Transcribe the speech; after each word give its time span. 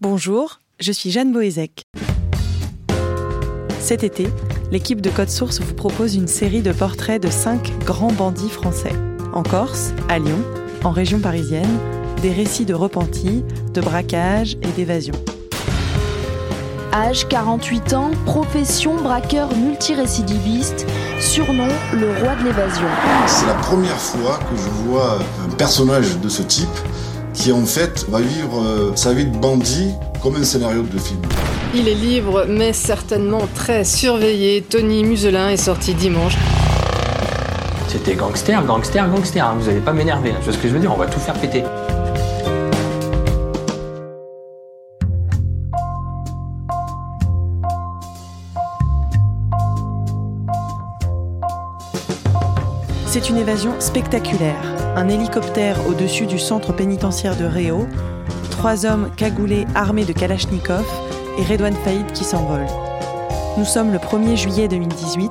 Bonjour, 0.00 0.60
je 0.80 0.90
suis 0.90 1.10
Jeanne 1.10 1.34
Boézek. 1.34 1.82
Cet 3.78 4.04
été, 4.04 4.26
l'équipe 4.72 5.02
de 5.02 5.10
Code 5.10 5.28
Source 5.28 5.60
vous 5.60 5.74
propose 5.74 6.14
une 6.14 6.28
série 6.28 6.62
de 6.62 6.72
portraits 6.72 7.22
de 7.22 7.28
cinq 7.28 7.78
grands 7.80 8.10
bandits 8.10 8.48
français. 8.48 8.94
En 9.34 9.42
Corse, 9.42 9.92
à 10.08 10.18
Lyon, 10.18 10.42
en 10.82 10.92
région 10.92 11.20
parisienne, 11.20 11.78
des 12.22 12.32
récits 12.32 12.64
de 12.64 12.72
repentis, 12.72 13.44
de 13.74 13.82
braquage 13.82 14.54
et 14.62 14.72
d'évasion. 14.74 15.12
Âge 16.94 17.26
48 17.28 17.92
ans, 17.94 18.10
profession 18.24 18.94
braqueur 18.94 19.48
multirécidiviste, 19.56 20.86
surnom 21.20 21.66
le 21.92 22.06
roi 22.22 22.36
de 22.36 22.44
l'évasion. 22.44 22.86
C'est 23.26 23.46
la 23.46 23.54
première 23.54 23.96
fois 23.98 24.38
que 24.48 24.56
je 24.56 24.68
vois 24.88 25.18
un 25.44 25.50
personnage 25.56 26.18
de 26.20 26.28
ce 26.28 26.42
type 26.42 26.68
qui 27.32 27.50
en 27.50 27.64
fait 27.66 28.06
va 28.08 28.20
vivre 28.20 28.62
euh, 28.62 28.92
sa 28.94 29.12
vie 29.12 29.26
de 29.26 29.36
bandit 29.36 29.90
comme 30.22 30.36
un 30.36 30.44
scénario 30.44 30.82
de 30.82 30.98
film. 30.98 31.20
Il 31.74 31.88
est 31.88 31.94
libre, 31.94 32.44
mais 32.48 32.72
certainement 32.72 33.42
très 33.56 33.82
surveillé. 33.82 34.62
Tony 34.62 35.02
Muselin 35.02 35.48
est 35.48 35.56
sorti 35.56 35.94
dimanche. 35.94 36.36
C'était 37.88 38.14
gangster, 38.14 38.62
gangster, 38.64 39.08
gangster. 39.08 39.44
hein. 39.44 39.56
Vous 39.58 39.68
allez 39.68 39.80
pas 39.80 39.92
m'énerver. 39.92 40.30
là. 40.30 40.36
Tu 40.38 40.44
vois 40.44 40.52
ce 40.52 40.58
que 40.58 40.68
je 40.68 40.74
veux 40.74 40.78
dire? 40.80 40.92
On 40.94 40.96
va 40.98 41.06
tout 41.06 41.18
faire 41.18 41.34
péter. 41.34 41.64
C'est 53.14 53.30
une 53.30 53.36
évasion 53.36 53.78
spectaculaire. 53.78 54.60
Un 54.96 55.08
hélicoptère 55.08 55.86
au-dessus 55.86 56.26
du 56.26 56.36
centre 56.36 56.72
pénitentiaire 56.72 57.36
de 57.36 57.44
Réau, 57.44 57.86
trois 58.50 58.86
hommes 58.86 59.08
cagoulés 59.16 59.68
armés 59.76 60.04
de 60.04 60.12
Kalachnikov 60.12 60.84
et 61.38 61.44
Redouane 61.44 61.76
Faïd 61.84 62.10
qui 62.10 62.24
s'envolent. 62.24 62.66
Nous 63.56 63.64
sommes 63.64 63.92
le 63.92 63.98
1er 63.98 64.36
juillet 64.36 64.66
2018 64.66 65.30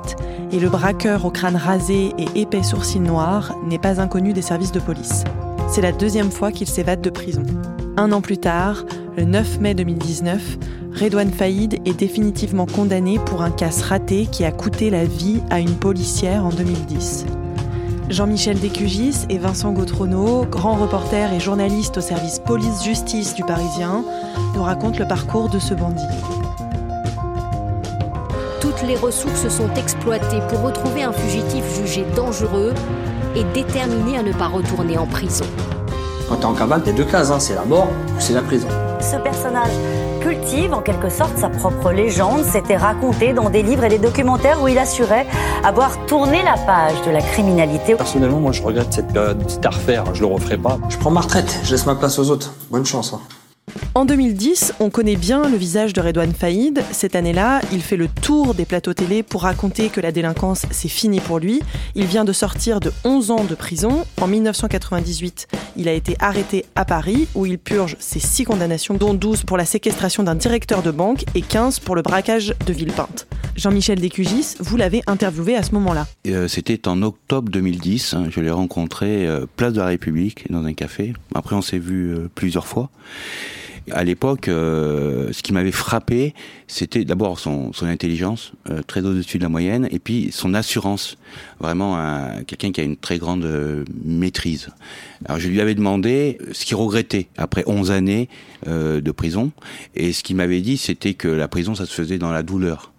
et 0.54 0.62
le 0.62 0.70
braqueur 0.70 1.26
au 1.26 1.30
crâne 1.30 1.58
rasé 1.58 2.14
et 2.18 2.40
épais 2.40 2.64
sourcils 2.64 3.02
noirs 3.02 3.54
n'est 3.66 3.80
pas 3.80 4.00
inconnu 4.00 4.32
des 4.32 4.42
services 4.42 4.72
de 4.72 4.80
police. 4.80 5.26
C'est 5.68 5.82
la 5.82 5.92
deuxième 5.92 6.32
fois 6.32 6.54
qu'il 6.54 6.70
s'évade 6.70 7.02
de 7.02 7.10
prison. 7.10 7.44
Un 7.98 8.14
an 8.14 8.22
plus 8.22 8.38
tard, 8.38 8.86
le 9.18 9.26
9 9.26 9.60
mai 9.60 9.74
2019, 9.74 10.58
Redouane 11.02 11.34
Faïd 11.34 11.82
est 11.86 12.00
définitivement 12.00 12.66
condamné 12.66 13.20
pour 13.20 13.42
un 13.42 13.52
casse 13.52 13.82
raté 13.82 14.28
qui 14.32 14.46
a 14.46 14.54
coûté 14.54 14.90
la 14.90 15.04
vie 15.04 15.42
à 15.50 15.60
une 15.60 15.76
policière 15.76 16.46
en 16.46 16.50
2010. 16.50 17.26
Jean-Michel 18.14 18.60
Descugis 18.60 19.26
et 19.30 19.40
Vincent 19.40 19.72
Gautrono, 19.72 20.46
grands 20.46 20.76
reporters 20.76 21.34
et 21.34 21.40
journalistes 21.40 21.98
au 21.98 22.02
service 22.02 22.38
police-justice 22.38 23.34
du 23.34 23.44
Parisien, 23.44 24.06
nous 24.54 24.62
racontent 24.62 25.00
le 25.00 25.08
parcours 25.08 25.50
de 25.50 25.58
ce 25.58 25.74
bandit. 25.74 26.04
Toutes 28.62 28.84
les 28.84 28.96
ressources 28.96 29.48
sont 29.50 29.74
exploitées 29.74 30.42
pour 30.48 30.62
retrouver 30.62 31.02
un 31.02 31.12
fugitif 31.12 31.64
jugé 31.76 32.06
dangereux 32.16 32.76
et 33.36 33.44
déterminé 33.46 34.20
à 34.20 34.22
ne 34.22 34.32
pas 34.32 34.48
retourner 34.48 34.96
en 34.96 35.08
prison. 35.08 35.46
Quand 36.34 36.40
t'es 36.40 36.46
en 36.46 36.54
cavale, 36.56 36.82
t'as 36.84 36.92
deux 36.94 37.04
cases. 37.06 37.30
hein. 37.30 37.38
C'est 37.40 37.54
la 37.54 37.64
mort 37.64 37.90
ou 38.08 38.20
c'est 38.20 38.34
la 38.34 38.42
prison. 38.42 38.68
Ce 39.00 39.18
personnage 39.18 39.70
cultive 40.20 40.74
en 40.74 40.82
quelque 40.82 41.08
sorte 41.10 41.38
sa 41.38 41.48
propre 41.50 41.92
légende, 41.92 42.44
s'était 42.44 42.76
raconté 42.76 43.34
dans 43.34 43.52
des 43.52 43.62
livres 43.62 43.84
et 43.84 43.90
des 43.90 44.00
documentaires 44.00 44.60
où 44.60 44.68
il 44.68 44.80
assurait 44.80 45.28
avoir 45.64 45.96
tourné 46.08 46.42
la 46.42 46.56
page 46.66 47.00
de 47.06 47.12
la 47.12 47.22
criminalité. 47.22 47.94
Personnellement, 47.94 48.40
moi, 48.40 48.52
je 48.52 48.64
regrette 48.64 48.92
cette 48.92 49.14
période. 49.14 49.44
C'était 49.48 49.68
à 49.68 49.70
refaire. 49.70 50.06
Je 50.16 50.22
le 50.22 50.26
referai 50.26 50.58
pas. 50.58 50.80
Je 50.90 50.98
prends 50.98 51.12
ma 51.12 51.22
retraite. 51.22 51.60
Je 51.64 51.70
laisse 51.74 51.86
ma 51.86 51.94
place 51.94 52.18
aux 52.18 52.32
autres. 52.32 52.52
Bonne 52.72 52.86
chance. 52.86 53.14
hein. 53.14 53.20
En 53.96 54.06
2010, 54.06 54.74
on 54.80 54.90
connaît 54.90 55.16
bien 55.16 55.48
le 55.48 55.56
visage 55.56 55.94
de 55.94 56.02
Redouane 56.02 56.34
Faïd. 56.34 56.82
Cette 56.92 57.16
année-là, 57.16 57.62
il 57.72 57.80
fait 57.84 57.96
le 57.96 58.08
tour 58.08 58.56
des 58.56 58.66
plateaux 58.66 58.96
télé 58.96 59.22
pour 59.22 59.44
raconter 59.44 59.90
que 59.90 60.02
la 60.02 60.12
délinquance, 60.12 60.66
c'est 60.72 60.88
fini 60.88 61.20
pour 61.20 61.38
lui. 61.38 61.62
Il 61.94 62.06
vient 62.06 62.26
de 62.26 62.34
sortir 62.34 62.80
de 62.80 62.92
11 63.04 63.30
ans 63.30 63.44
de 63.44 63.54
prison. 63.54 64.04
En 64.20 64.26
1998, 64.26 65.48
il 65.78 65.88
a 65.88 65.94
été 65.94 66.16
arrêté 66.20 66.66
à 66.74 66.86
Paris, 66.86 67.28
où 67.36 67.46
il 67.46 67.60
purge 67.60 67.96
ses 68.00 68.20
6 68.20 68.46
condamnations, 68.46 68.96
dont 68.96 69.14
12 69.14 69.44
pour 69.44 69.58
la 69.58 69.66
séquestration 69.66 70.24
d'un 70.24 70.36
directeur 70.36 70.82
de 70.82 70.90
banque 70.90 71.24
et 71.36 71.42
15 71.44 71.78
pour 71.80 71.96
le 71.96 72.02
braquage 72.02 72.56
de 72.66 72.74
Villepinte. 72.74 73.28
Jean-Michel 73.56 74.00
Descugis, 74.00 74.56
vous 74.60 74.76
l'avez 74.76 75.04
interviewé 75.06 75.56
à 75.56 75.62
ce 75.62 75.72
moment-là. 75.74 76.08
Euh, 76.26 76.48
C'était 76.48 76.88
en 76.88 77.04
octobre 77.04 77.52
2010. 77.52 78.16
hein, 78.16 78.24
je 78.32 78.40
l'ai 78.40 78.50
rencontré 78.50 79.28
euh, 79.28 79.46
place 79.56 79.74
de 79.74 79.80
la 79.80 79.86
République 79.86 80.52
dans 80.52 80.66
un 80.66 80.74
café. 80.74 81.14
Après, 81.36 81.56
on 81.56 81.62
s'est 81.62 81.78
vu 81.78 82.12
euh, 82.16 82.28
plusieurs 82.34 82.66
fois. 82.66 82.90
À 83.92 84.04
l'époque, 84.06 84.48
euh, 84.48 85.34
ce 85.34 85.44
qui 85.44 85.52
m'avait 85.52 85.72
frappé, 85.72 86.34
c'était 86.68 87.04
d'abord 87.04 87.38
son, 87.40 87.74
son 87.74 87.86
intelligence, 87.86 88.54
euh, 88.70 88.82
très 88.82 89.02
au-dessus 89.06 89.38
de 89.40 89.44
la 89.44 89.50
moyenne, 89.50 89.88
et 89.92 90.00
puis 90.00 90.30
son 90.32 90.54
assurance. 90.54 91.18
Vraiment, 91.60 91.98
un- 91.98 92.44
quelqu'un 92.44 92.72
qui 92.72 92.80
a 92.80 92.84
une 92.86 92.96
très 92.96 93.18
grande 93.18 93.44
euh, 93.44 93.84
maîtrise. 94.06 94.70
Alors, 95.26 95.40
je 95.40 95.50
lui 95.50 95.60
avais 95.60 95.76
demandé 95.76 96.38
ce 96.54 96.66
qu'il 96.66 96.78
regrettait 96.78 97.28
après 97.38 97.64
11 97.68 97.92
années 97.92 98.30
euh, 98.68 99.02
de 99.02 99.12
prison, 99.12 99.52
et 99.96 100.14
ce 100.14 100.24
qu'il 100.24 100.38
m'avait 100.38 100.62
dit, 100.62 100.78
c'était 100.78 101.14
que 101.14 101.28
la 101.28 101.50
prison, 101.50 101.76
ça 101.76 101.86
se 101.86 101.94
faisait 101.94 102.18
dans 102.18 102.32
la 102.32 102.44
douleur 102.44 102.92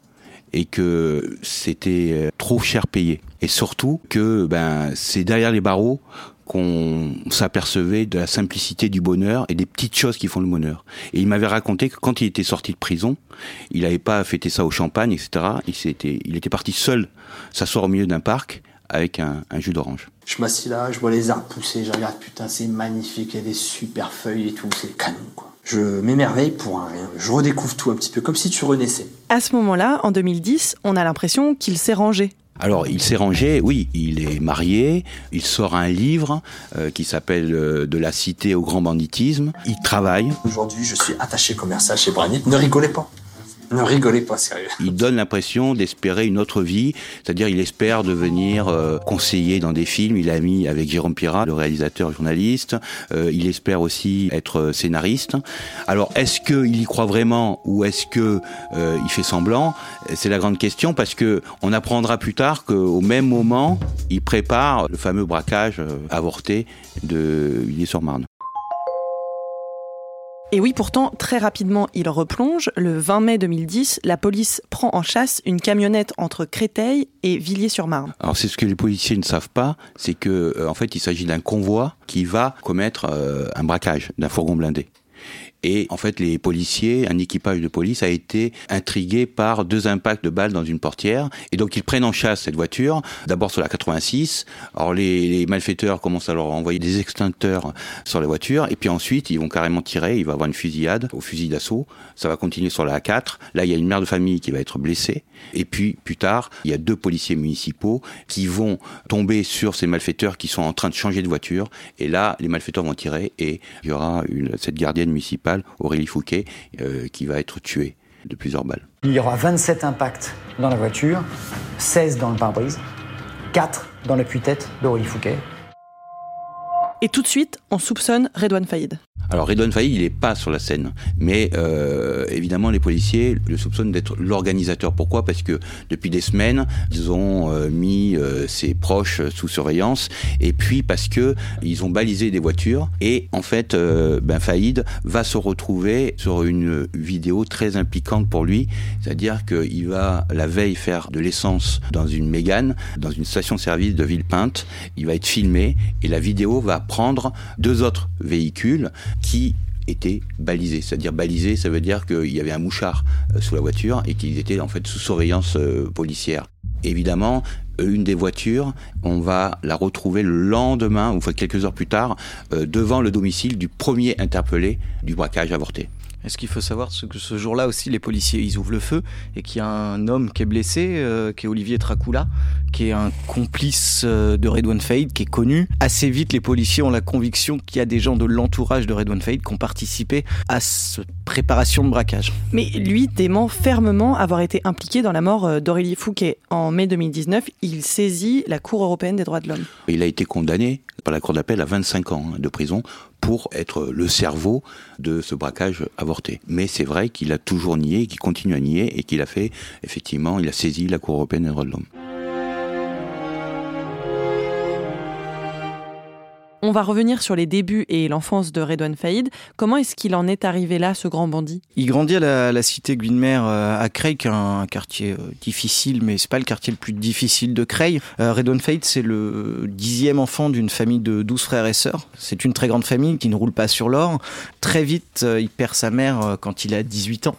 et 0.52 0.66
que 0.66 1.36
c'était 1.42 2.10
euh, 2.12 2.30
trop 2.38 2.60
cher 2.60 2.86
payé. 2.86 3.20
Et 3.40 3.48
surtout 3.48 4.00
que 4.08 4.46
ben, 4.46 4.92
c'est 4.94 5.24
derrière 5.24 5.50
les 5.50 5.60
barreaux 5.60 6.00
qu'on 6.46 7.14
s'apercevait 7.30 8.06
de 8.06 8.18
la 8.18 8.26
simplicité 8.26 8.88
du 8.88 9.00
bonheur 9.00 9.46
et 9.48 9.54
des 9.54 9.66
petites 9.66 9.96
choses 9.96 10.16
qui 10.16 10.26
font 10.26 10.40
le 10.40 10.46
bonheur. 10.46 10.84
Et 11.12 11.20
il 11.20 11.26
m'avait 11.26 11.46
raconté 11.46 11.88
que 11.88 11.96
quand 11.96 12.20
il 12.20 12.26
était 12.26 12.42
sorti 12.42 12.72
de 12.72 12.76
prison, 12.76 13.16
il 13.70 13.82
n'avait 13.82 13.98
pas 13.98 14.22
fêté 14.24 14.50
ça 14.50 14.64
au 14.64 14.70
champagne, 14.70 15.12
etc. 15.12 15.46
Il, 15.66 15.74
s'était, 15.74 16.20
il 16.24 16.36
était 16.36 16.50
parti 16.50 16.72
seul 16.72 17.08
s'asseoir 17.52 17.84
au 17.84 17.88
milieu 17.88 18.06
d'un 18.06 18.20
parc 18.20 18.62
avec 18.88 19.18
un, 19.18 19.42
un 19.50 19.60
jus 19.60 19.72
d'orange. 19.72 20.08
Je 20.26 20.36
m'assis 20.40 20.68
là, 20.68 20.92
je 20.92 21.00
vois 21.00 21.10
les 21.10 21.30
arbres 21.30 21.46
pousser, 21.46 21.84
je 21.84 21.92
regarde, 21.92 22.18
putain, 22.18 22.48
c'est 22.48 22.66
magnifique, 22.66 23.34
il 23.34 23.36
y 23.38 23.40
a 23.40 23.44
des 23.44 23.54
super 23.54 24.12
feuilles 24.12 24.48
et 24.48 24.52
tout, 24.52 24.68
c'est 24.80 24.96
canon, 24.96 25.16
quoi. 25.34 25.50
Je 25.64 25.78
m'émerveille 25.78 26.50
pour 26.50 26.78
un 26.78 26.86
rien. 26.86 27.10
Je 27.16 27.32
redécouvre 27.32 27.74
tout 27.74 27.90
un 27.90 27.94
petit 27.94 28.10
peu, 28.10 28.20
comme 28.20 28.36
si 28.36 28.50
tu 28.50 28.66
renaissais. 28.66 29.06
À 29.30 29.40
ce 29.40 29.56
moment-là, 29.56 29.98
en 30.02 30.10
2010, 30.10 30.76
on 30.84 30.94
a 30.94 31.04
l'impression 31.04 31.54
qu'il 31.54 31.78
s'est 31.78 31.94
rangé. 31.94 32.32
Alors, 32.60 32.86
il 32.86 33.02
s'est 33.02 33.16
rangé, 33.16 33.60
oui, 33.60 33.88
il 33.94 34.22
est 34.22 34.40
marié, 34.40 35.04
il 35.32 35.42
sort 35.42 35.74
un 35.74 35.88
livre 35.88 36.40
euh, 36.76 36.90
qui 36.90 37.04
s'appelle 37.04 37.52
euh, 37.52 37.86
De 37.86 37.98
la 37.98 38.12
cité 38.12 38.54
au 38.54 38.62
grand 38.62 38.80
banditisme, 38.80 39.52
il 39.66 39.76
travaille, 39.82 40.32
Aujourd'hui, 40.44 40.84
je 40.84 40.94
suis 40.94 41.14
attaché 41.18 41.54
commercial 41.56 41.98
chez 41.98 42.12
Branit. 42.12 42.42
Ne 42.46 42.56
rigolez 42.56 42.88
pas. 42.88 43.10
Ne 43.74 43.82
rigolez 43.82 44.20
pas, 44.20 44.36
sérieux. 44.36 44.68
il 44.80 44.94
donne 44.94 45.16
l'impression 45.16 45.74
d'espérer 45.74 46.26
une 46.26 46.38
autre 46.38 46.62
vie, 46.62 46.94
c'est-à-dire 47.22 47.48
il 47.48 47.58
espère 47.58 48.04
devenir 48.04 48.68
euh, 48.68 48.98
conseiller 48.98 49.58
dans 49.58 49.72
des 49.72 49.84
films, 49.84 50.16
il 50.16 50.30
a 50.30 50.38
mis 50.38 50.68
avec 50.68 50.88
Jérôme 50.88 51.14
Pirat, 51.14 51.44
le 51.46 51.54
réalisateur 51.54 52.12
journaliste, 52.12 52.76
euh, 53.12 53.30
il 53.32 53.48
espère 53.48 53.80
aussi 53.80 54.28
être 54.32 54.72
scénariste. 54.72 55.36
Alors 55.86 56.12
est-ce 56.14 56.40
qu'il 56.40 56.80
y 56.80 56.84
croit 56.84 57.06
vraiment 57.06 57.60
ou 57.64 57.84
est-ce 57.84 58.06
que 58.06 58.40
euh, 58.74 58.98
il 59.02 59.10
fait 59.10 59.22
semblant? 59.22 59.74
C'est 60.14 60.28
la 60.28 60.38
grande 60.38 60.58
question 60.58 60.94
parce 60.94 61.14
que 61.14 61.42
on 61.62 61.72
apprendra 61.72 62.18
plus 62.18 62.34
tard 62.34 62.64
qu'au 62.64 63.00
même 63.00 63.26
moment, 63.26 63.78
il 64.10 64.22
prépare 64.22 64.88
le 64.88 64.96
fameux 64.96 65.24
braquage 65.24 65.80
euh, 65.80 65.98
avorté 66.10 66.66
de 67.02 67.62
Villiers-sur-Marne. 67.66 68.24
Et 70.52 70.60
oui, 70.60 70.72
pourtant, 70.72 71.10
très 71.18 71.38
rapidement, 71.38 71.88
il 71.94 72.08
replonge. 72.08 72.70
Le 72.76 72.98
20 72.98 73.20
mai 73.20 73.38
2010, 73.38 74.00
la 74.04 74.16
police 74.16 74.62
prend 74.70 74.90
en 74.92 75.02
chasse 75.02 75.42
une 75.46 75.60
camionnette 75.60 76.12
entre 76.16 76.44
Créteil 76.44 77.08
et 77.22 77.38
Villiers-sur-Marne. 77.38 78.14
Alors 78.20 78.36
c'est 78.36 78.48
ce 78.48 78.56
que 78.56 78.66
les 78.66 78.76
policiers 78.76 79.16
ne 79.16 79.24
savent 79.24 79.48
pas, 79.48 79.76
c'est 79.96 80.14
que 80.14 80.54
euh, 80.56 80.68
en 80.68 80.74
fait 80.74 80.94
il 80.94 81.00
s'agit 81.00 81.24
d'un 81.24 81.40
convoi 81.40 81.96
qui 82.06 82.24
va 82.24 82.54
commettre 82.62 83.06
euh, 83.10 83.48
un 83.56 83.64
braquage 83.64 84.12
d'un 84.18 84.28
fourgon 84.28 84.54
blindé. 84.54 84.88
Et 85.64 85.86
en 85.88 85.96
fait, 85.96 86.20
les 86.20 86.38
policiers, 86.38 87.10
un 87.10 87.18
équipage 87.18 87.60
de 87.60 87.68
police 87.68 88.02
a 88.02 88.08
été 88.08 88.52
intrigué 88.68 89.24
par 89.24 89.64
deux 89.64 89.88
impacts 89.88 90.22
de 90.22 90.28
balles 90.28 90.52
dans 90.52 90.62
une 90.62 90.78
portière. 90.78 91.30
Et 91.52 91.56
donc, 91.56 91.76
ils 91.76 91.82
prennent 91.82 92.04
en 92.04 92.12
chasse 92.12 92.42
cette 92.42 92.54
voiture, 92.54 93.00
d'abord 93.26 93.50
sur 93.50 93.62
la 93.62 93.68
86. 93.68 94.44
Alors, 94.76 94.92
les, 94.92 95.46
malfaiteurs 95.48 96.00
commencent 96.00 96.28
à 96.28 96.34
leur 96.34 96.46
envoyer 96.46 96.78
des 96.78 97.00
extincteurs 97.00 97.72
sur 98.04 98.20
la 98.20 98.26
voiture. 98.26 98.66
Et 98.70 98.76
puis 98.76 98.90
ensuite, 98.90 99.30
ils 99.30 99.38
vont 99.38 99.48
carrément 99.48 99.80
tirer. 99.80 100.18
Il 100.18 100.26
va 100.26 100.32
y 100.32 100.34
avoir 100.34 100.46
une 100.46 100.54
fusillade 100.54 101.08
au 101.12 101.20
fusil 101.20 101.48
d'assaut. 101.48 101.86
Ça 102.14 102.28
va 102.28 102.36
continuer 102.36 102.68
sur 102.68 102.84
la 102.84 102.98
A4. 102.98 103.38
Là, 103.54 103.64
il 103.64 103.70
y 103.70 103.74
a 103.74 103.78
une 103.78 103.86
mère 103.86 104.00
de 104.00 104.06
famille 104.06 104.40
qui 104.40 104.50
va 104.50 104.60
être 104.60 104.78
blessée. 104.78 105.24
Et 105.54 105.64
puis, 105.64 105.96
plus 106.04 106.16
tard, 106.16 106.50
il 106.64 106.70
y 106.72 106.74
a 106.74 106.78
deux 106.78 106.96
policiers 106.96 107.36
municipaux 107.36 108.02
qui 108.28 108.46
vont 108.46 108.78
tomber 109.08 109.42
sur 109.42 109.74
ces 109.74 109.86
malfaiteurs 109.86 110.36
qui 110.36 110.48
sont 110.48 110.62
en 110.62 110.74
train 110.74 110.90
de 110.90 110.94
changer 110.94 111.22
de 111.22 111.28
voiture. 111.28 111.70
Et 111.98 112.08
là, 112.08 112.36
les 112.38 112.48
malfaiteurs 112.48 112.84
vont 112.84 112.94
tirer 112.94 113.32
et 113.38 113.60
il 113.82 113.88
y 113.88 113.92
aura 113.92 114.24
cette 114.58 114.74
gardienne 114.74 115.08
municipale 115.08 115.53
Aurélie 115.78 116.06
Fouquet, 116.06 116.44
euh, 116.80 117.06
qui 117.08 117.26
va 117.26 117.38
être 117.38 117.60
tuée 117.60 117.96
de 118.26 118.36
plusieurs 118.36 118.64
balles. 118.64 118.86
Il 119.02 119.12
y 119.12 119.18
aura 119.18 119.36
27 119.36 119.84
impacts 119.84 120.34
dans 120.58 120.68
la 120.68 120.76
voiture, 120.76 121.22
16 121.78 122.18
dans 122.18 122.30
le 122.30 122.36
pare-brise, 122.36 122.78
4 123.52 123.86
dans 124.06 124.16
la 124.16 124.24
tête 124.24 124.68
d'Aurélie 124.82 125.04
Fouquet. 125.04 125.36
Et 127.02 127.08
tout 127.08 127.22
de 127.22 127.26
suite, 127.26 127.58
on 127.70 127.78
soupçonne 127.78 128.30
Redouane 128.34 128.64
Faïd. 128.64 128.98
Alors 129.30 129.48
Redouane 129.48 129.72
Faïd, 129.72 129.92
il 129.92 130.02
n'est 130.02 130.10
pas 130.10 130.34
sur 130.34 130.50
la 130.50 130.58
scène, 130.58 130.92
mais 131.18 131.50
euh, 131.54 132.26
évidemment 132.28 132.70
les 132.70 132.80
policiers 132.80 133.36
le 133.46 133.56
soupçonnent 133.56 133.92
d'être 133.92 134.16
l'organisateur. 134.16 134.92
Pourquoi? 134.92 135.24
Parce 135.24 135.42
que 135.42 135.58
depuis 135.90 136.10
des 136.10 136.20
semaines, 136.20 136.66
ils 136.92 137.10
ont 137.10 137.50
euh, 137.50 137.70
mis 137.70 138.16
euh, 138.16 138.46
ses 138.46 138.74
proches 138.74 139.22
sous 139.30 139.48
surveillance, 139.48 140.08
et 140.40 140.52
puis 140.52 140.82
parce 140.82 141.08
que 141.08 141.34
ils 141.62 141.84
ont 141.84 141.90
balisé 141.90 142.30
des 142.30 142.38
voitures, 142.38 142.90
et 143.00 143.28
en 143.32 143.42
fait, 143.42 143.74
euh, 143.74 144.20
ben 144.22 144.40
Faïd 144.40 144.84
va 145.04 145.24
se 145.24 145.36
retrouver 145.36 146.14
sur 146.16 146.42
une 146.44 146.86
vidéo 146.94 147.44
très 147.44 147.76
impliquante 147.76 148.28
pour 148.28 148.44
lui, 148.44 148.68
c'est-à-dire 149.00 149.44
qu'il 149.44 149.88
va 149.88 150.26
la 150.32 150.46
veille 150.46 150.74
faire 150.74 151.10
de 151.10 151.20
l'essence 151.20 151.80
dans 151.92 152.06
une 152.06 152.28
Mégane, 152.28 152.76
dans 152.98 153.10
une 153.10 153.24
station-service 153.24 153.94
de 153.94 154.04
Villepinte, 154.04 154.66
il 154.96 155.06
va 155.06 155.14
être 155.14 155.26
filmé, 155.26 155.76
et 156.02 156.08
la 156.08 156.20
vidéo 156.20 156.60
va 156.60 156.80
prendre 156.80 157.32
deux 157.58 157.82
autres 157.82 158.08
véhicules 158.20 158.90
qui 159.22 159.54
étaient 159.86 160.20
balisés. 160.38 160.80
C'est-à-dire 160.80 161.12
balisés, 161.12 161.56
ça 161.56 161.68
veut 161.68 161.80
dire 161.80 162.06
qu'il 162.06 162.32
y 162.32 162.40
avait 162.40 162.52
un 162.52 162.58
mouchard 162.58 163.04
euh, 163.34 163.40
sous 163.40 163.54
la 163.54 163.60
voiture 163.60 164.02
et 164.06 164.14
qu'ils 164.14 164.38
étaient 164.38 164.60
en 164.60 164.68
fait 164.68 164.86
sous 164.86 164.98
surveillance 164.98 165.56
euh, 165.56 165.90
policière. 165.90 166.46
Évidemment, 166.82 167.42
une 167.78 168.04
des 168.04 168.14
voitures, 168.14 168.72
on 169.02 169.20
va 169.20 169.58
la 169.62 169.74
retrouver 169.74 170.22
le 170.22 170.48
lendemain, 170.48 171.12
ou 171.12 171.20
quelques 171.32 171.64
heures 171.64 171.72
plus 171.72 171.86
tard, 171.86 172.16
euh, 172.52 172.66
devant 172.66 173.00
le 173.00 173.10
domicile 173.10 173.58
du 173.58 173.68
premier 173.68 174.14
interpellé 174.18 174.78
du 175.02 175.14
braquage 175.14 175.52
avorté. 175.52 175.88
Est-ce 176.24 176.38
qu'il 176.38 176.48
faut 176.48 176.62
savoir 176.62 176.88
que 176.88 177.18
ce 177.18 177.36
jour-là 177.36 177.66
aussi, 177.66 177.90
les 177.90 177.98
policiers, 177.98 178.40
ils 178.40 178.56
ouvrent 178.56 178.70
le 178.70 178.80
feu 178.80 179.02
et 179.36 179.42
qu'il 179.42 179.58
y 179.58 179.60
a 179.60 179.66
un 179.66 180.08
homme 180.08 180.32
qui 180.32 180.42
est 180.42 180.46
blessé, 180.46 180.94
euh, 180.96 181.32
qui 181.32 181.44
est 181.44 181.48
Olivier 181.48 181.78
Tracula, 181.78 182.28
qui 182.72 182.88
est 182.88 182.92
un 182.92 183.12
complice 183.26 184.02
euh, 184.04 184.38
de 184.38 184.48
Redouane 184.48 184.80
Faïd, 184.80 185.12
qui 185.12 185.24
est 185.24 185.30
connu. 185.30 185.68
Assez 185.80 186.08
vite, 186.08 186.32
les 186.32 186.40
policiers 186.40 186.82
ont 186.82 186.90
la 186.90 187.02
conviction 187.02 187.58
qu'il 187.58 187.76
y 187.76 187.80
a 187.80 187.84
des 187.84 188.00
gens 188.00 188.16
de 188.16 188.24
l'entourage 188.24 188.86
de 188.86 188.94
Redouane 188.94 189.20
Faïd 189.20 189.42
qui 189.42 189.52
ont 189.52 189.58
participé 189.58 190.24
à 190.48 190.60
cette 190.60 191.04
préparation 191.26 191.84
de 191.84 191.90
braquage. 191.90 192.32
Mais 192.52 192.64
lui 192.70 193.06
dément 193.06 193.48
fermement 193.48 194.16
avoir 194.16 194.40
été 194.40 194.62
impliqué 194.64 195.02
dans 195.02 195.12
la 195.12 195.20
mort 195.20 195.44
euh, 195.44 195.60
d'Aurélie 195.60 195.94
Fouquet. 195.94 196.38
En 196.48 196.70
mai 196.70 196.86
2019, 196.86 197.50
il 197.60 197.82
saisit 197.82 198.44
la 198.46 198.58
Cour 198.58 198.82
européenne 198.82 199.16
des 199.16 199.24
droits 199.24 199.40
de 199.40 199.48
l'homme. 199.48 199.64
Il 199.88 200.02
a 200.02 200.06
été 200.06 200.24
condamné 200.24 200.80
par 201.04 201.12
la 201.12 201.20
Cour 201.20 201.34
d'appel 201.34 201.60
à 201.60 201.66
25 201.66 202.12
ans 202.12 202.24
de 202.38 202.48
prison 202.48 202.82
pour 203.24 203.48
être 203.52 203.86
le 203.86 204.06
cerveau 204.06 204.62
de 204.98 205.20
ce 205.20 205.34
braquage 205.34 205.86
avorté. 205.96 206.40
Mais 206.46 206.66
c'est 206.66 206.84
vrai 206.84 207.08
qu'il 207.08 207.32
a 207.32 207.38
toujours 207.38 207.76
nié, 207.76 208.06
qu'il 208.06 208.20
continue 208.20 208.54
à 208.54 208.60
nier 208.60 208.98
et 208.98 209.02
qu'il 209.02 209.22
a 209.22 209.26
fait, 209.26 209.50
effectivement, 209.82 210.38
il 210.38 210.48
a 210.48 210.52
saisi 210.52 210.86
la 210.88 210.98
Cour 210.98 211.16
européenne 211.16 211.44
des 211.44 211.48
droits 211.48 211.64
de 211.64 211.70
l'homme. 211.70 212.03
Va 216.74 216.82
revenir 216.82 217.22
sur 217.22 217.36
les 217.36 217.46
débuts 217.46 217.86
et 217.88 218.08
l'enfance 218.08 218.52
de 218.52 218.60
Redouane 218.60 218.96
Faïd. 218.96 219.30
Comment 219.56 219.76
est-ce 219.76 219.94
qu'il 219.94 220.14
en 220.14 220.26
est 220.26 220.44
arrivé 220.44 220.78
là, 220.78 220.92
ce 220.92 221.06
grand 221.06 221.28
bandit? 221.28 221.62
Il 221.76 221.86
grandit 221.86 222.16
à 222.16 222.52
la, 222.52 222.62
cité 222.62 222.96
Guynemer 222.96 223.40
euh, 223.42 223.80
à 223.80 223.88
Creil, 223.88 224.18
un 224.24 224.66
quartier 224.66 225.12
euh, 225.12 225.18
difficile, 225.40 226.02
mais 226.02 226.18
c'est 226.18 226.28
pas 226.28 226.38
le 226.38 226.44
quartier 226.44 226.72
le 226.72 226.76
plus 226.76 226.92
difficile 226.92 227.54
de 227.54 227.62
Creil. 227.62 228.00
Euh, 228.18 228.32
Redouane 228.32 228.60
Faïd, 228.60 228.84
c'est 228.84 229.02
le 229.02 229.66
dixième 229.68 230.18
enfant 230.18 230.50
d'une 230.50 230.68
famille 230.68 230.98
de 230.98 231.22
douze 231.22 231.42
frères 231.42 231.66
et 231.66 231.72
sœurs. 231.72 232.08
C'est 232.18 232.44
une 232.44 232.52
très 232.52 232.66
grande 232.66 232.84
famille 232.84 233.18
qui 233.18 233.28
ne 233.28 233.36
roule 233.36 233.52
pas 233.52 233.68
sur 233.68 233.88
l'or. 233.88 234.18
Très 234.60 234.82
vite, 234.82 235.24
il 235.38 235.48
perd 235.48 235.74
sa 235.74 235.90
mère 235.90 236.38
quand 236.40 236.64
il 236.64 236.74
a 236.74 236.82
18 236.82 237.28
ans. 237.28 237.36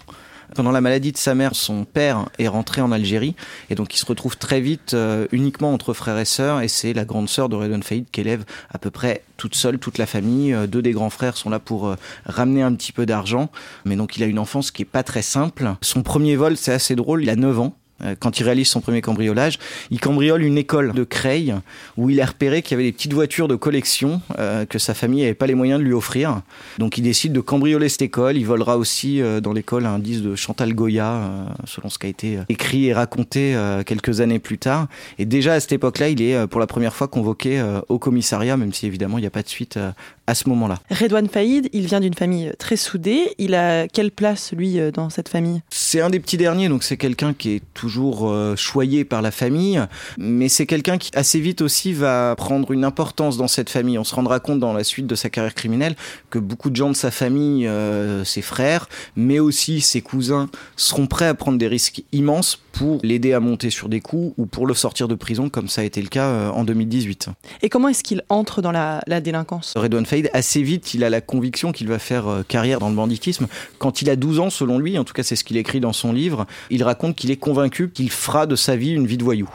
Pendant 0.56 0.72
la 0.72 0.80
maladie 0.80 1.12
de 1.12 1.18
sa 1.18 1.36
mère, 1.36 1.54
son 1.54 1.84
père 1.84 2.30
est 2.40 2.48
rentré 2.48 2.80
en 2.80 2.94
Algérie 2.94 3.36
et 3.70 3.76
donc 3.76 3.94
il 3.94 3.98
se 3.98 4.06
retrouve 4.06 4.38
très 4.38 4.62
vite 4.62 4.94
euh, 4.94 5.28
uniquement 5.34 5.74
entre 5.74 5.94
frères 5.94 6.18
et 6.18 6.24
sœurs 6.24 6.62
et 6.62 6.70
c'est 6.70 6.94
la 6.94 7.04
grande 7.04 7.28
sœur 7.28 7.50
de 7.50 7.58
Redon 7.58 7.82
Faïd 7.82 8.06
qui 8.10 8.22
élève 8.22 8.46
à 8.74 8.78
peu 8.78 8.90
près 8.90 9.22
toute 9.36 9.54
seule 9.54 9.80
toute 9.80 9.98
la 9.98 10.06
famille. 10.06 10.54
Euh, 10.54 10.66
deux 10.66 10.82
des 10.82 10.94
grands 10.94 11.10
frères 11.10 11.36
sont 11.36 11.50
là 11.50 11.60
pour 11.60 11.88
euh, 11.88 11.96
ramener 12.26 12.62
un 12.62 12.74
petit 12.74 12.94
peu 12.94 13.06
d'argent, 13.06 13.50
mais 13.84 13.98
donc 13.98 14.16
il 14.16 14.24
a 14.24 14.28
une 14.28 14.40
enfance 14.40 14.72
qui 14.72 14.84
est 14.84 14.86
pas 14.86 15.04
très 15.04 15.22
simple. 15.22 15.76
Son 15.82 16.04
premier 16.04 16.38
vol, 16.38 16.56
c'est 16.56 16.72
assez 16.72 16.96
drôle, 16.96 17.24
il 17.24 17.30
a 17.30 17.36
9 17.36 17.60
ans. 17.60 17.76
Euh, 18.04 18.16
quand 18.20 18.40
il 18.40 18.44
réalise 18.44 18.68
son 18.68 18.82
premier 18.82 19.02
cambriolage, 19.02 19.58
il 19.90 20.00
cambriole 20.00 20.44
une 20.44 20.58
école 20.58 20.92
de 20.92 21.04
Creil 21.04 21.56
où 21.96 22.10
il 22.10 22.20
a 22.20 22.26
repéré 22.26 22.62
qu'il 22.62 22.72
y 22.72 22.76
avait 22.76 22.84
des 22.84 22.92
petites 22.92 23.14
voitures 23.14 23.48
de 23.48 23.56
collection 23.56 24.22
euh, 24.38 24.66
que 24.66 24.80
sa 24.80 24.94
famille 24.94 25.22
n'avait 25.22 25.34
pas 25.34 25.48
les 25.48 25.56
moyens 25.56 25.80
de 25.80 25.86
lui 25.86 25.94
offrir. 25.94 26.42
Donc 26.78 26.98
il 26.98 27.04
décide 27.04 27.32
de 27.32 27.40
cambrioler 27.40 27.88
cette 27.88 28.02
école. 28.02 28.36
Il 28.36 28.46
volera 28.46 28.78
aussi 28.78 29.22
euh, 29.22 29.40
dans 29.40 29.54
l'école 29.54 29.86
un 29.86 30.00
disque 30.00 30.24
de 30.24 30.36
Chantal 30.36 30.74
Goya, 30.74 31.22
selon 31.66 31.90
ce 31.90 31.98
qui 31.98 32.08
a 32.08 32.10
été 32.10 32.40
écrit 32.50 32.88
et 32.88 32.94
raconté 32.94 33.56
quelques 33.86 34.22
années 34.22 34.40
plus 34.40 34.58
tard. 34.58 34.88
Et 35.18 35.26
déjà 35.26 35.54
à 35.54 35.60
cette 35.60 35.72
époque-là, 35.72 36.10
il 36.10 36.22
est 36.22 36.48
pour 36.48 36.60
la 36.60 36.68
première 36.68 36.96
fois 36.96 37.08
convoqué 37.08 37.64
au 37.90 38.00
commissariat, 38.00 38.58
même 38.58 38.74
si 38.74 38.86
évidemment 38.86 39.18
il 39.18 39.22
n'y 39.22 39.28
a 39.28 39.32
pas 39.32 39.44
de 39.44 39.50
suite 39.50 39.80
à 40.28 40.36
ce 40.36 40.50
moment-là. 40.50 40.80
Redouane 40.90 41.28
Faïd, 41.28 41.70
il 41.74 41.86
vient 41.86 42.00
d'une 42.00 42.14
famille 42.14 42.52
très 42.58 42.78
soudée. 42.78 43.34
Il 43.38 43.56
a 43.56 43.88
quelle 43.88 44.12
place, 44.12 44.54
lui, 44.54 44.80
dans 44.94 45.10
cette 45.10 45.30
famille? 45.30 45.62
C'est 45.70 46.02
un 46.02 46.10
des 46.10 46.20
petits 46.20 46.38
derniers, 46.38 46.70
donc 46.70 46.84
c'est 46.84 46.98
quelqu'un 46.98 47.34
qui 47.34 47.52
est 47.52 47.62
toujours 47.74 48.30
euh, 48.30 48.56
choyé 48.56 49.06
par 49.06 49.22
la 49.22 49.32
famille, 49.32 49.82
mais 50.18 50.50
c'est 50.50 50.66
quelqu'un 50.66 50.98
qui 50.98 51.12
assez 51.16 51.40
vite 51.40 51.62
aussi 51.62 51.94
va 51.94 52.36
prendre 52.36 52.72
une 52.72 52.84
importance 52.84 53.38
dans 53.38 53.48
cette 53.48 53.70
famille. 53.70 53.98
On 53.98 54.04
se 54.04 54.16
rendra 54.16 54.40
compte 54.40 54.60
dans 54.60 54.74
la 54.74 54.84
suite 54.84 55.08
de 55.08 55.16
sa 55.16 55.30
carrière 55.30 55.54
criminelle 55.54 55.96
que 56.30 56.40
beaucoup 56.40 56.70
de 56.70 56.76
gens 56.76 56.90
de 56.90 56.96
sa 56.96 57.12
famille, 57.12 57.68
euh, 57.68 58.24
ses 58.24 58.42
frères, 58.42 58.88
mais 59.16 59.40
aussi 59.40 59.82
ses 59.82 60.02
cousins, 60.02 60.50
seront 60.76 61.08
prêts 61.08 61.28
à 61.28 61.34
prendre 61.34 61.58
des 61.58 61.68
risques 61.68 62.04
immenses 62.12 62.60
pour 62.76 63.00
l'aider 63.04 63.34
à 63.34 63.40
monter 63.40 63.70
sur 63.70 63.90
des 63.90 64.02
coups 64.02 64.34
ou 64.38 64.46
pour 64.46 64.68
le 64.68 64.74
sortir 64.74 65.08
de 65.08 65.16
prison, 65.16 65.50
comme 65.50 65.68
ça 65.68 65.82
a 65.82 65.84
été 65.86 66.02
le 66.02 66.10
cas 66.10 66.28
euh, 66.28 66.50
en 66.50 66.64
2018. 66.64 67.30
Et 67.62 67.70
comment 67.70 67.88
est-ce 67.88 68.04
qu'il 68.04 68.24
entre 68.30 68.62
dans 68.62 68.72
la, 68.72 69.02
la 69.08 69.22
délinquance? 69.22 69.74
Redouane 69.78 70.06
Faïd, 70.06 70.30
assez 70.34 70.62
vite, 70.62 70.94
il 70.94 71.04
a 71.04 71.10
la 71.10 71.22
conviction 71.22 71.72
qu'il 71.72 71.88
va 71.88 72.00
faire 72.00 72.28
euh, 72.28 72.44
carrière 72.44 72.80
dans 72.80 72.90
le 72.90 72.96
banditisme. 72.96 73.48
Quand 73.80 74.02
il 74.02 74.10
a 74.10 74.16
12 74.16 74.40
ans, 74.40 74.50
selon 74.50 74.78
lui, 74.78 74.98
en 74.98 75.06
tout 75.06 75.14
cas 75.14 75.24
c'est 75.24 75.36
ce 75.36 75.44
qu'il 75.44 75.58
écrit 75.58 75.80
dans 75.80 75.94
son 75.94 76.12
livre, 76.12 76.46
il 76.70 76.84
raconte 76.84 77.16
qu'il 77.16 77.32
est 77.32 77.38
convaincu 77.38 77.90
qu'il 77.90 78.12
fera 78.12 78.46
de 78.46 78.56
sa 78.56 78.76
vie 78.76 78.92
une 78.92 79.08
vie 79.08 79.18
de 79.18 79.24
voyou. 79.24 79.50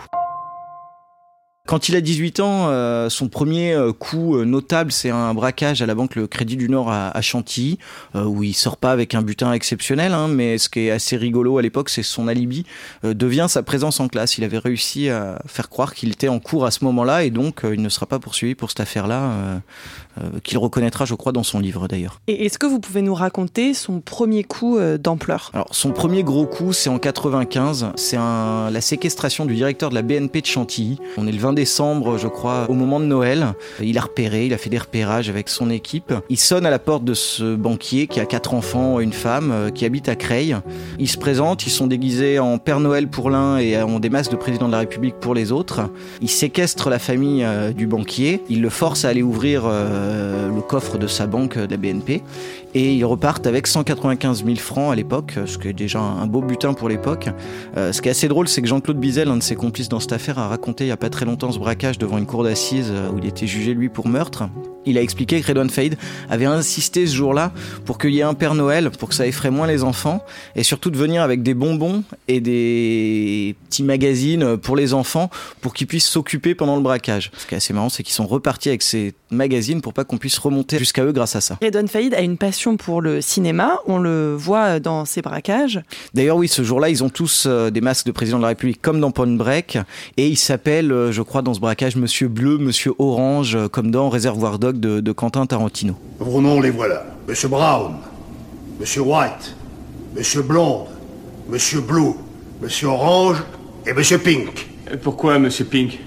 Quand 1.71 1.89
il 1.89 1.95
a 1.95 2.00
18 2.00 2.41
ans, 2.41 2.67
euh, 2.71 3.09
son 3.11 3.29
premier 3.29 3.75
euh, 3.75 3.93
coup 3.93 4.35
euh, 4.35 4.45
notable, 4.45 4.91
c'est 4.91 5.11
un 5.11 5.33
braquage 5.35 5.81
à 5.83 5.87
la 5.87 5.95
banque 5.95 6.17
Le 6.17 6.27
Crédit 6.27 6.57
du 6.57 6.69
Nord 6.69 6.91
à, 6.91 7.17
à 7.17 7.21
Chantilly, 7.21 7.79
euh, 8.17 8.25
où 8.25 8.43
il 8.43 8.55
sort 8.55 8.77
pas 8.77 8.91
avec 8.91 9.15
un 9.15 9.23
butin 9.23 9.53
exceptionnel, 9.53 10.12
hein, 10.12 10.27
mais 10.27 10.59
ce 10.59 10.69
qui 10.69 10.81
est 10.81 10.91
assez 10.91 11.17
rigolo 11.17 11.59
à 11.59 11.62
l'époque, 11.62 11.89
c'est 11.89 12.03
son 12.03 12.27
alibi 12.27 12.65
euh, 13.05 13.15
devient 13.15 13.47
sa 13.49 13.62
présence 13.62 14.00
en 14.00 14.09
classe. 14.09 14.37
Il 14.37 14.43
avait 14.43 14.59
réussi 14.59 15.11
à 15.11 15.41
faire 15.47 15.69
croire 15.69 15.95
qu'il 15.95 16.11
était 16.11 16.27
en 16.27 16.41
cours 16.41 16.65
à 16.65 16.73
ce 16.73 16.83
moment-là, 16.83 17.23
et 17.23 17.31
donc 17.31 17.61
il 17.62 17.81
ne 17.81 17.89
sera 17.89 18.07
pas 18.07 18.19
poursuivi 18.19 18.57
pour 18.57 18.71
cette 18.71 18.81
affaire-là, 18.81 19.61
qu'il 20.43 20.59
reconnaîtra, 20.59 21.05
je 21.05 21.15
crois, 21.15 21.31
dans 21.31 21.45
son 21.45 21.61
livre 21.61 21.87
d'ailleurs. 21.87 22.21
Et 22.27 22.47
est-ce 22.47 22.59
que 22.59 22.67
vous 22.67 22.81
pouvez 22.81 23.00
nous 23.00 23.15
raconter 23.15 23.75
son 23.75 24.00
premier 24.00 24.43
coup 24.43 24.79
d'ampleur? 24.99 25.50
Alors, 25.55 25.69
son 25.71 25.93
premier 25.93 26.25
gros 26.25 26.47
coup, 26.47 26.73
c'est 26.73 26.91
en 26.91 26.99
95, 26.99 27.93
c'est 27.95 28.17
la 28.17 28.81
séquestration 28.81 29.47
du 29.47 29.55
directeur 29.55 29.91
de 29.91 29.95
la 29.95 30.03
BNP 30.03 30.41
de 30.41 30.47
Chantilly. 30.47 30.99
On 31.17 31.29
est 31.29 31.33
le 31.33 31.39
20 31.39 31.60
décembre, 31.61 32.17
je 32.17 32.26
crois, 32.26 32.64
au 32.71 32.73
moment 32.73 33.00
de 33.00 33.05
Noël. 33.05 33.52
Il 33.83 33.99
a 33.99 34.00
repéré, 34.00 34.47
il 34.47 34.55
a 34.55 34.57
fait 34.57 34.71
des 34.71 34.79
repérages 34.79 35.29
avec 35.29 35.50
son 35.50 35.69
équipe. 35.69 36.14
Il 36.31 36.38
sonne 36.38 36.64
à 36.64 36.71
la 36.71 36.79
porte 36.79 37.05
de 37.05 37.12
ce 37.12 37.55
banquier 37.55 38.07
qui 38.07 38.19
a 38.19 38.25
quatre 38.25 38.55
enfants, 38.55 38.99
une 38.99 39.12
femme, 39.12 39.50
euh, 39.52 39.69
qui 39.69 39.85
habite 39.85 40.09
à 40.09 40.17
Creil. 40.17 40.57
Ils 40.99 41.11
se 41.11 41.19
présentent, 41.19 41.67
ils 41.67 41.71
sont 41.71 41.87
déguisés 41.87 42.38
en 42.38 42.57
Père 42.57 42.81
Noël 42.81 43.09
pour 43.09 43.29
l'un 43.29 43.59
et 43.59 43.79
en 43.83 44.00
des 44.00 44.09
masques 44.09 44.31
de 44.31 44.37
président 44.37 44.69
de 44.69 44.73
la 44.73 44.79
République 44.79 45.17
pour 45.21 45.35
les 45.35 45.52
autres. 45.52 45.83
Il 46.23 46.31
séquestre 46.31 46.88
la 46.88 46.99
famille 46.99 47.45
euh, 47.45 47.73
du 47.73 47.87
banquier, 47.87 48.40
il 48.49 48.62
le 48.62 48.71
force 48.71 49.05
à 49.05 49.11
aller 49.11 49.23
ouvrir 49.23 49.64
euh, 49.67 50.49
le 50.49 50.62
coffre 50.62 50.97
de 50.97 51.09
sa 51.09 51.26
banque 51.26 51.59
de 51.59 51.71
la 51.71 51.76
BNP 51.76 52.23
et 52.75 52.95
ils 52.95 53.05
repartent 53.05 53.47
avec 53.47 53.67
195 53.67 54.45
000 54.45 54.57
francs 54.57 54.93
à 54.93 54.95
l'époque, 54.95 55.35
ce 55.47 55.59
qui 55.59 55.69
est 55.69 55.73
déjà 55.73 56.00
un 56.00 56.27
beau 56.27 56.41
butin 56.41 56.73
pour 56.73 56.89
l'époque. 56.89 57.29
Euh, 57.77 57.93
ce 57.93 58.00
qui 58.00 58.09
est 58.09 58.12
assez 58.12 58.29
drôle, 58.29 58.49
c'est 58.49 58.62
que 58.62 58.69
Jean-Claude 58.69 58.99
Bizel, 58.99 59.29
un 59.29 59.37
de 59.37 59.43
ses 59.43 59.57
complices 59.57 59.89
dans 59.89 60.00
cette 60.00 60.12
affaire, 60.12 60.39
a 60.39 60.49
raconté 60.49 60.85
il 60.85 60.89
n'y 60.89 60.93
a 60.93 60.97
pas 60.97 61.11
très 61.11 61.25
longtemps 61.25 61.50
ce 61.53 61.59
braquage 61.59 61.99
devant 61.99 62.19
une 62.19 62.27
cour 62.27 62.45
d'assises 62.45 62.93
où 63.12 63.19
il 63.19 63.27
était 63.27 63.47
jugé 63.47 63.75
lui 63.75 63.89
pour 63.89 64.09
meurtre. 64.09 64.45
Il 64.87 64.97
a 64.97 65.03
expliqué 65.03 65.41
que 65.41 65.47
Redouane 65.47 65.69
Faïd 65.69 65.97
avait 66.31 66.47
insisté 66.47 67.07
ce 67.07 67.15
jour-là 67.15 67.53
pour 67.85 67.99
qu'il 67.99 68.15
y 68.15 68.21
ait 68.21 68.23
un 68.23 68.35
Père 68.35 68.55
Noël, 68.55 68.91
pour 68.91 69.11
que 69.11 69.15
ça 69.15 69.27
effraie 69.27 69.50
moins 69.50 69.67
les 69.67 69.83
enfants, 69.85 70.25
et 70.57 70.62
surtout 70.62 70.91
de 70.91 70.97
venir 70.97 71.23
avec 71.23 71.43
des 71.43 71.53
bonbons 71.53 72.03
et 72.29 72.41
des 72.41 73.57
petits 73.69 73.83
magazines 73.83 74.57
pour 74.57 74.77
les 74.77 74.95
enfants, 74.95 75.29
pour 75.61 75.75
qu'ils 75.75 75.87
puissent 75.87 76.09
s'occuper 76.09 76.55
pendant 76.55 76.77
le 76.77 76.83
braquage. 76.83 77.31
Ce 77.37 77.47
qui 77.47 77.55
est 77.55 77.59
assez 77.59 77.75
marrant, 77.75 77.91
c'est 77.91 78.03
qu'ils 78.03 78.15
sont 78.15 78.27
repartis 78.27 78.71
avec 78.71 78.83
ces 78.83 79.12
magazines 79.31 79.83
pour 79.83 79.93
pas 79.93 80.05
qu'on 80.05 80.19
puisse 80.19 80.39
remonter 80.39 80.79
jusqu'à 80.79 81.05
eux 81.05 81.12
grâce 81.12 81.37
à 81.37 81.41
ça. 81.41 81.59
Redouane 81.62 81.89
Faïd 81.89 82.15
a 82.15 82.21
une 82.21 82.39
passion 82.39 82.60
pour 82.76 83.00
le 83.00 83.21
cinéma, 83.21 83.79
on 83.87 83.99
le 83.99 84.35
voit 84.35 84.81
dans 84.81 85.05
ses 85.05 85.23
braquages. 85.23 85.81
D'ailleurs 86.14 86.37
oui, 86.37 86.49
ce 86.49 86.62
jour-là, 86.62 86.90
ils 86.90 87.02
ont 87.02 87.09
tous 87.09 87.45
euh, 87.47 87.71
des 87.71 87.81
masques 87.81 88.07
de 88.07 88.12
président 88.12 88.37
de 88.37 88.43
la 88.43 88.49
République 88.49 88.81
comme 88.83 89.00
dans 89.00 89.11
Point 89.11 89.37
Break, 89.37 89.79
et 90.17 90.29
ils 90.29 90.37
s'appellent, 90.37 90.93
euh, 90.93 91.12
je 91.12 91.23
crois, 91.23 91.43
dans 91.43 91.55
ce 91.55 91.61
braquage, 91.61 91.97
Monsieur 91.97 92.29
Bleu, 92.29 92.59
Monsieur 92.59 92.93
Orange, 92.99 93.57
euh, 93.57 93.69
comme 93.69 93.90
dans 93.90 94.09
Réservoir 94.09 94.59
Dog 94.59 94.79
de, 94.79 95.00
de 95.00 95.12
Quentin 95.12 95.47
Tarantino. 95.47 95.95
Vos 96.19 96.40
noms, 96.40 96.61
les 96.61 96.71
voilà. 96.71 97.07
Monsieur 97.26 97.49
Brown, 97.49 97.95
Monsieur 98.79 99.02
White, 99.02 99.57
Monsieur 100.17 100.43
Blonde, 100.43 100.87
Monsieur 101.49 101.81
Blue, 101.81 102.12
Monsieur 102.61 102.88
Orange 102.88 103.43
et 103.87 103.93
Monsieur 103.93 104.19
Pink. 104.19 104.69
Pourquoi 105.02 105.38
Monsieur 105.38 105.64
Pink? 105.64 105.99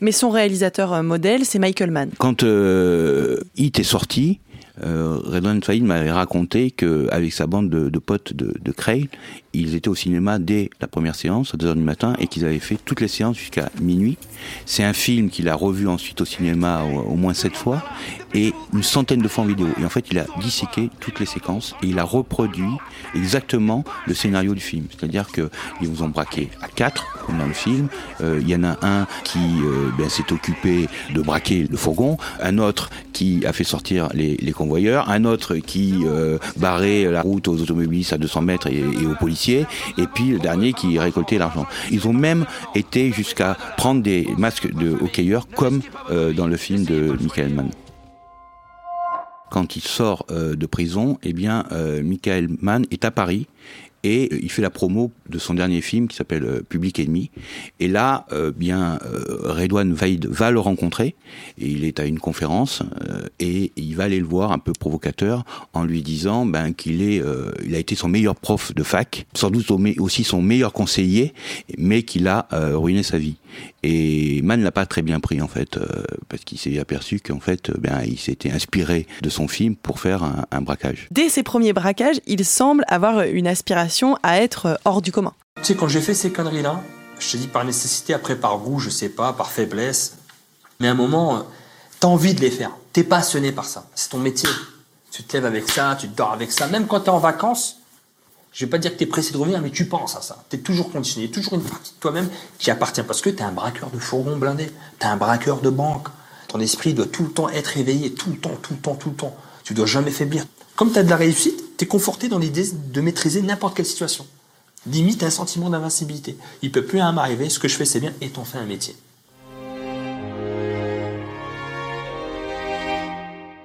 Mais 0.00 0.12
son 0.12 0.28
réalisateur 0.28 1.02
modèle, 1.02 1.46
c'est 1.46 1.58
Michael 1.58 1.90
Mann. 1.90 2.10
Quand 2.18 2.42
euh, 2.42 3.40
Hit 3.56 3.78
est 3.78 3.82
sorti, 3.82 4.40
euh, 4.84 5.60
Faïd 5.62 5.84
m'avait 5.84 6.12
raconté 6.12 6.70
qu'avec 6.70 7.32
sa 7.32 7.46
bande 7.46 7.70
de, 7.70 7.88
de 7.88 7.98
potes 7.98 8.32
de, 8.32 8.54
de 8.60 8.72
Creil, 8.72 9.08
ils 9.52 9.74
étaient 9.74 9.88
au 9.88 9.94
cinéma 9.94 10.38
dès 10.38 10.70
la 10.80 10.86
première 10.86 11.14
séance, 11.14 11.54
à 11.54 11.56
2h 11.56 11.74
du 11.74 11.82
matin, 11.82 12.14
et 12.18 12.26
qu'ils 12.26 12.44
avaient 12.44 12.58
fait 12.58 12.78
toutes 12.84 13.00
les 13.00 13.08
séances 13.08 13.38
jusqu'à 13.38 13.70
minuit. 13.80 14.18
C'est 14.66 14.84
un 14.84 14.92
film 14.92 15.30
qu'il 15.30 15.48
a 15.48 15.54
revu 15.54 15.88
ensuite 15.88 16.20
au 16.20 16.24
cinéma 16.24 16.82
au, 16.84 17.12
au 17.12 17.14
moins 17.14 17.34
sept 17.34 17.56
fois, 17.56 17.82
et 18.34 18.52
une 18.72 18.82
centaine 18.82 19.20
de 19.20 19.28
fois 19.28 19.44
en 19.44 19.46
vidéo. 19.46 19.68
Et 19.80 19.84
en 19.84 19.88
fait, 19.88 20.06
il 20.10 20.18
a 20.18 20.26
disséqué 20.40 20.90
toutes 21.00 21.20
les 21.20 21.26
séquences, 21.26 21.74
et 21.82 21.86
il 21.86 21.98
a 21.98 22.04
reproduit 22.04 22.64
exactement 23.14 23.84
le 24.06 24.14
scénario 24.14 24.54
du 24.54 24.60
film. 24.60 24.86
C'est-à-dire 24.90 25.28
qu'ils 25.28 25.48
vous 25.88 26.02
ont 26.02 26.08
braqué 26.08 26.50
à 26.62 26.68
quatre, 26.68 27.06
comme 27.26 27.38
dans 27.38 27.46
le 27.46 27.52
film. 27.52 27.88
Euh, 28.20 28.38
Il 28.40 28.48
y 28.48 28.54
en 28.54 28.64
a 28.64 28.76
un 28.82 29.06
qui 29.24 29.38
euh, 29.38 29.90
ben, 29.98 30.08
s'est 30.08 30.32
occupé 30.32 30.88
de 31.14 31.22
braquer 31.22 31.66
le 31.70 31.76
fourgon, 31.76 32.18
un 32.40 32.58
autre 32.58 32.90
qui 33.12 33.44
a 33.46 33.52
fait 33.52 33.64
sortir 33.64 34.08
les, 34.12 34.36
les 34.36 34.52
convoyeurs, 34.52 35.08
un 35.08 35.24
autre 35.24 35.56
qui 35.56 36.02
euh, 36.04 36.38
barrait 36.56 37.04
la 37.04 37.22
route 37.22 37.48
aux 37.48 37.60
automobilistes 37.60 38.12
à 38.12 38.18
200 38.18 38.42
mètres 38.42 38.66
et, 38.66 38.78
et 38.78 39.06
aux 39.06 39.14
policiers, 39.14 39.66
et 39.98 40.06
puis 40.06 40.28
le 40.28 40.38
dernier 40.38 40.72
qui 40.72 40.98
récoltait 40.98 41.38
l'argent. 41.38 41.66
Ils 41.90 42.06
ont 42.06 42.12
même 42.12 42.46
été 42.74 43.12
jusqu'à 43.12 43.56
prendre 43.76 44.02
des 44.02 44.28
masques 44.36 44.72
de 44.72 44.96
hockeyeurs 45.00 45.48
comme 45.48 45.80
euh, 46.10 46.32
dans 46.32 46.46
le 46.46 46.56
film 46.56 46.84
de 46.84 47.16
Michael 47.20 47.54
Mann 47.54 47.70
quand 49.50 49.76
il 49.76 49.82
sort 49.82 50.26
euh, 50.30 50.56
de 50.56 50.66
prison, 50.66 51.18
eh 51.22 51.34
euh, 51.72 52.02
Michael 52.02 52.48
Mann 52.60 52.86
est 52.90 53.04
à 53.04 53.10
Paris 53.10 53.46
et 54.02 54.28
euh, 54.32 54.38
il 54.42 54.50
fait 54.50 54.62
la 54.62 54.70
promo 54.70 55.12
de 55.28 55.38
son 55.38 55.54
dernier 55.54 55.80
film 55.80 56.08
qui 56.08 56.16
s'appelle 56.16 56.62
Public 56.68 56.98
Enemy. 57.00 57.30
Et 57.80 57.88
là, 57.88 58.26
bien, 58.56 58.98
Redouane 59.42 59.92
Vaid 59.92 60.26
va 60.26 60.50
le 60.50 60.60
rencontrer 60.60 61.14
et 61.58 61.68
il 61.68 61.84
est 61.84 62.00
à 62.00 62.04
une 62.06 62.18
conférence 62.18 62.82
et 63.40 63.72
il 63.76 63.96
va 63.96 64.04
aller 64.04 64.20
le 64.20 64.26
voir 64.26 64.52
un 64.52 64.58
peu 64.58 64.72
provocateur 64.72 65.44
en 65.72 65.84
lui 65.84 66.02
disant 66.02 66.46
ben 66.46 66.72
qu'il 66.72 67.02
est, 67.02 67.20
a 67.20 67.78
été 67.78 67.94
son 67.96 68.08
meilleur 68.08 68.36
prof 68.36 68.74
de 68.74 68.82
fac, 68.82 69.26
sans 69.34 69.50
doute 69.50 69.70
au- 69.70 69.80
aussi 69.98 70.22
son 70.22 70.40
meilleur 70.42 70.72
conseiller, 70.72 71.34
mais 71.78 72.02
qu'il 72.04 72.28
a 72.28 72.46
ruiné 72.74 73.02
sa 73.02 73.18
vie. 73.18 73.36
Et 73.88 74.42
Mann 74.42 74.64
l'a 74.64 74.72
pas 74.72 74.84
très 74.84 75.02
bien 75.02 75.20
pris 75.20 75.40
en 75.40 75.46
fait, 75.46 75.76
euh, 75.76 75.86
parce 76.28 76.42
qu'il 76.42 76.58
s'est 76.58 76.76
aperçu 76.80 77.20
qu'en 77.20 77.38
fait, 77.38 77.70
euh, 77.70 77.74
ben, 77.78 78.02
il 78.04 78.18
s'était 78.18 78.50
inspiré 78.50 79.06
de 79.22 79.28
son 79.28 79.46
film 79.46 79.76
pour 79.76 80.00
faire 80.00 80.24
un, 80.24 80.44
un 80.50 80.60
braquage. 80.60 81.06
Dès 81.12 81.28
ses 81.28 81.44
premiers 81.44 81.72
braquages, 81.72 82.20
il 82.26 82.44
semble 82.44 82.84
avoir 82.88 83.20
une 83.22 83.46
aspiration 83.46 84.18
à 84.24 84.40
être 84.40 84.80
hors 84.84 85.02
du 85.02 85.12
commun. 85.12 85.32
Tu 85.58 85.66
sais, 85.66 85.74
quand 85.76 85.86
j'ai 85.86 86.00
fait 86.00 86.14
ces 86.14 86.32
conneries-là, 86.32 86.82
je 87.20 87.30
te 87.30 87.36
dis 87.36 87.46
par 87.46 87.64
nécessité, 87.64 88.12
après 88.12 88.34
par 88.34 88.58
goût, 88.58 88.80
je 88.80 88.90
sais 88.90 89.08
pas, 89.08 89.32
par 89.32 89.52
faiblesse, 89.52 90.16
mais 90.80 90.88
à 90.88 90.90
un 90.90 90.94
moment, 90.94 91.36
euh, 91.36 91.40
t'as 92.00 92.08
envie 92.08 92.34
de 92.34 92.40
les 92.40 92.50
faire. 92.50 92.72
T'es 92.92 93.04
passionné 93.04 93.52
par 93.52 93.66
ça. 93.66 93.86
C'est 93.94 94.10
ton 94.10 94.18
métier. 94.18 94.50
Tu 95.12 95.22
te 95.22 95.36
lèves 95.36 95.46
avec 95.46 95.68
ça, 95.70 95.96
tu 95.98 96.08
dors 96.08 96.32
avec 96.32 96.50
ça. 96.50 96.66
Même 96.66 96.88
quand 96.88 97.00
t'es 97.00 97.10
en 97.10 97.18
vacances, 97.18 97.78
je 98.56 98.64
vais 98.64 98.70
pas 98.70 98.78
dire 98.78 98.90
que 98.90 98.96
t'es 98.96 99.04
pressé 99.04 99.34
de 99.34 99.36
revenir, 99.36 99.60
mais 99.60 99.68
tu 99.68 99.84
penses 99.84 100.16
à 100.16 100.22
ça. 100.22 100.42
T'es 100.48 100.56
toujours 100.56 100.90
conditionné. 100.90 101.30
Toujours 101.30 101.52
une 101.52 101.62
partie 101.62 101.92
de 101.92 102.00
toi-même 102.00 102.30
qui 102.58 102.70
appartient. 102.70 103.02
Parce 103.02 103.20
que 103.20 103.28
t'es 103.28 103.42
un 103.42 103.52
braqueur 103.52 103.90
de 103.90 103.98
fourgon 103.98 104.38
blindé. 104.38 104.70
T'es 104.98 105.04
un 105.04 105.18
braqueur 105.18 105.60
de 105.60 105.68
banque. 105.68 106.08
Ton 106.48 106.58
esprit 106.60 106.94
doit 106.94 107.04
tout 107.04 107.24
le 107.24 107.28
temps 107.28 107.50
être 107.50 107.76
éveillé. 107.76 108.14
Tout 108.14 108.30
le 108.30 108.38
temps, 108.38 108.56
tout 108.62 108.72
le 108.72 108.78
temps, 108.78 108.94
tout 108.94 109.10
le 109.10 109.14
temps. 109.14 109.36
Tu 109.62 109.74
dois 109.74 109.84
jamais 109.84 110.10
faiblir. 110.10 110.46
Comme 110.74 110.90
t'as 110.90 111.02
de 111.02 111.10
la 111.10 111.16
réussite, 111.16 111.76
t'es 111.76 111.84
conforté 111.84 112.28
dans 112.28 112.38
l'idée 112.38 112.66
de 112.72 113.00
maîtriser 113.02 113.42
n'importe 113.42 113.76
quelle 113.76 113.84
situation. 113.84 114.26
Limite 114.86 115.22
un 115.22 115.28
sentiment 115.28 115.68
d'invincibilité. 115.68 116.38
Il 116.62 116.72
peut 116.72 116.86
plus 116.86 116.96
rien 116.96 117.12
m'arriver, 117.12 117.50
ce 117.50 117.58
que 117.58 117.68
je 117.68 117.76
fais 117.76 117.84
c'est 117.84 118.00
bien, 118.00 118.14
et 118.22 118.30
t'en 118.30 118.44
fais 118.44 118.56
un 118.56 118.64
métier. 118.64 118.96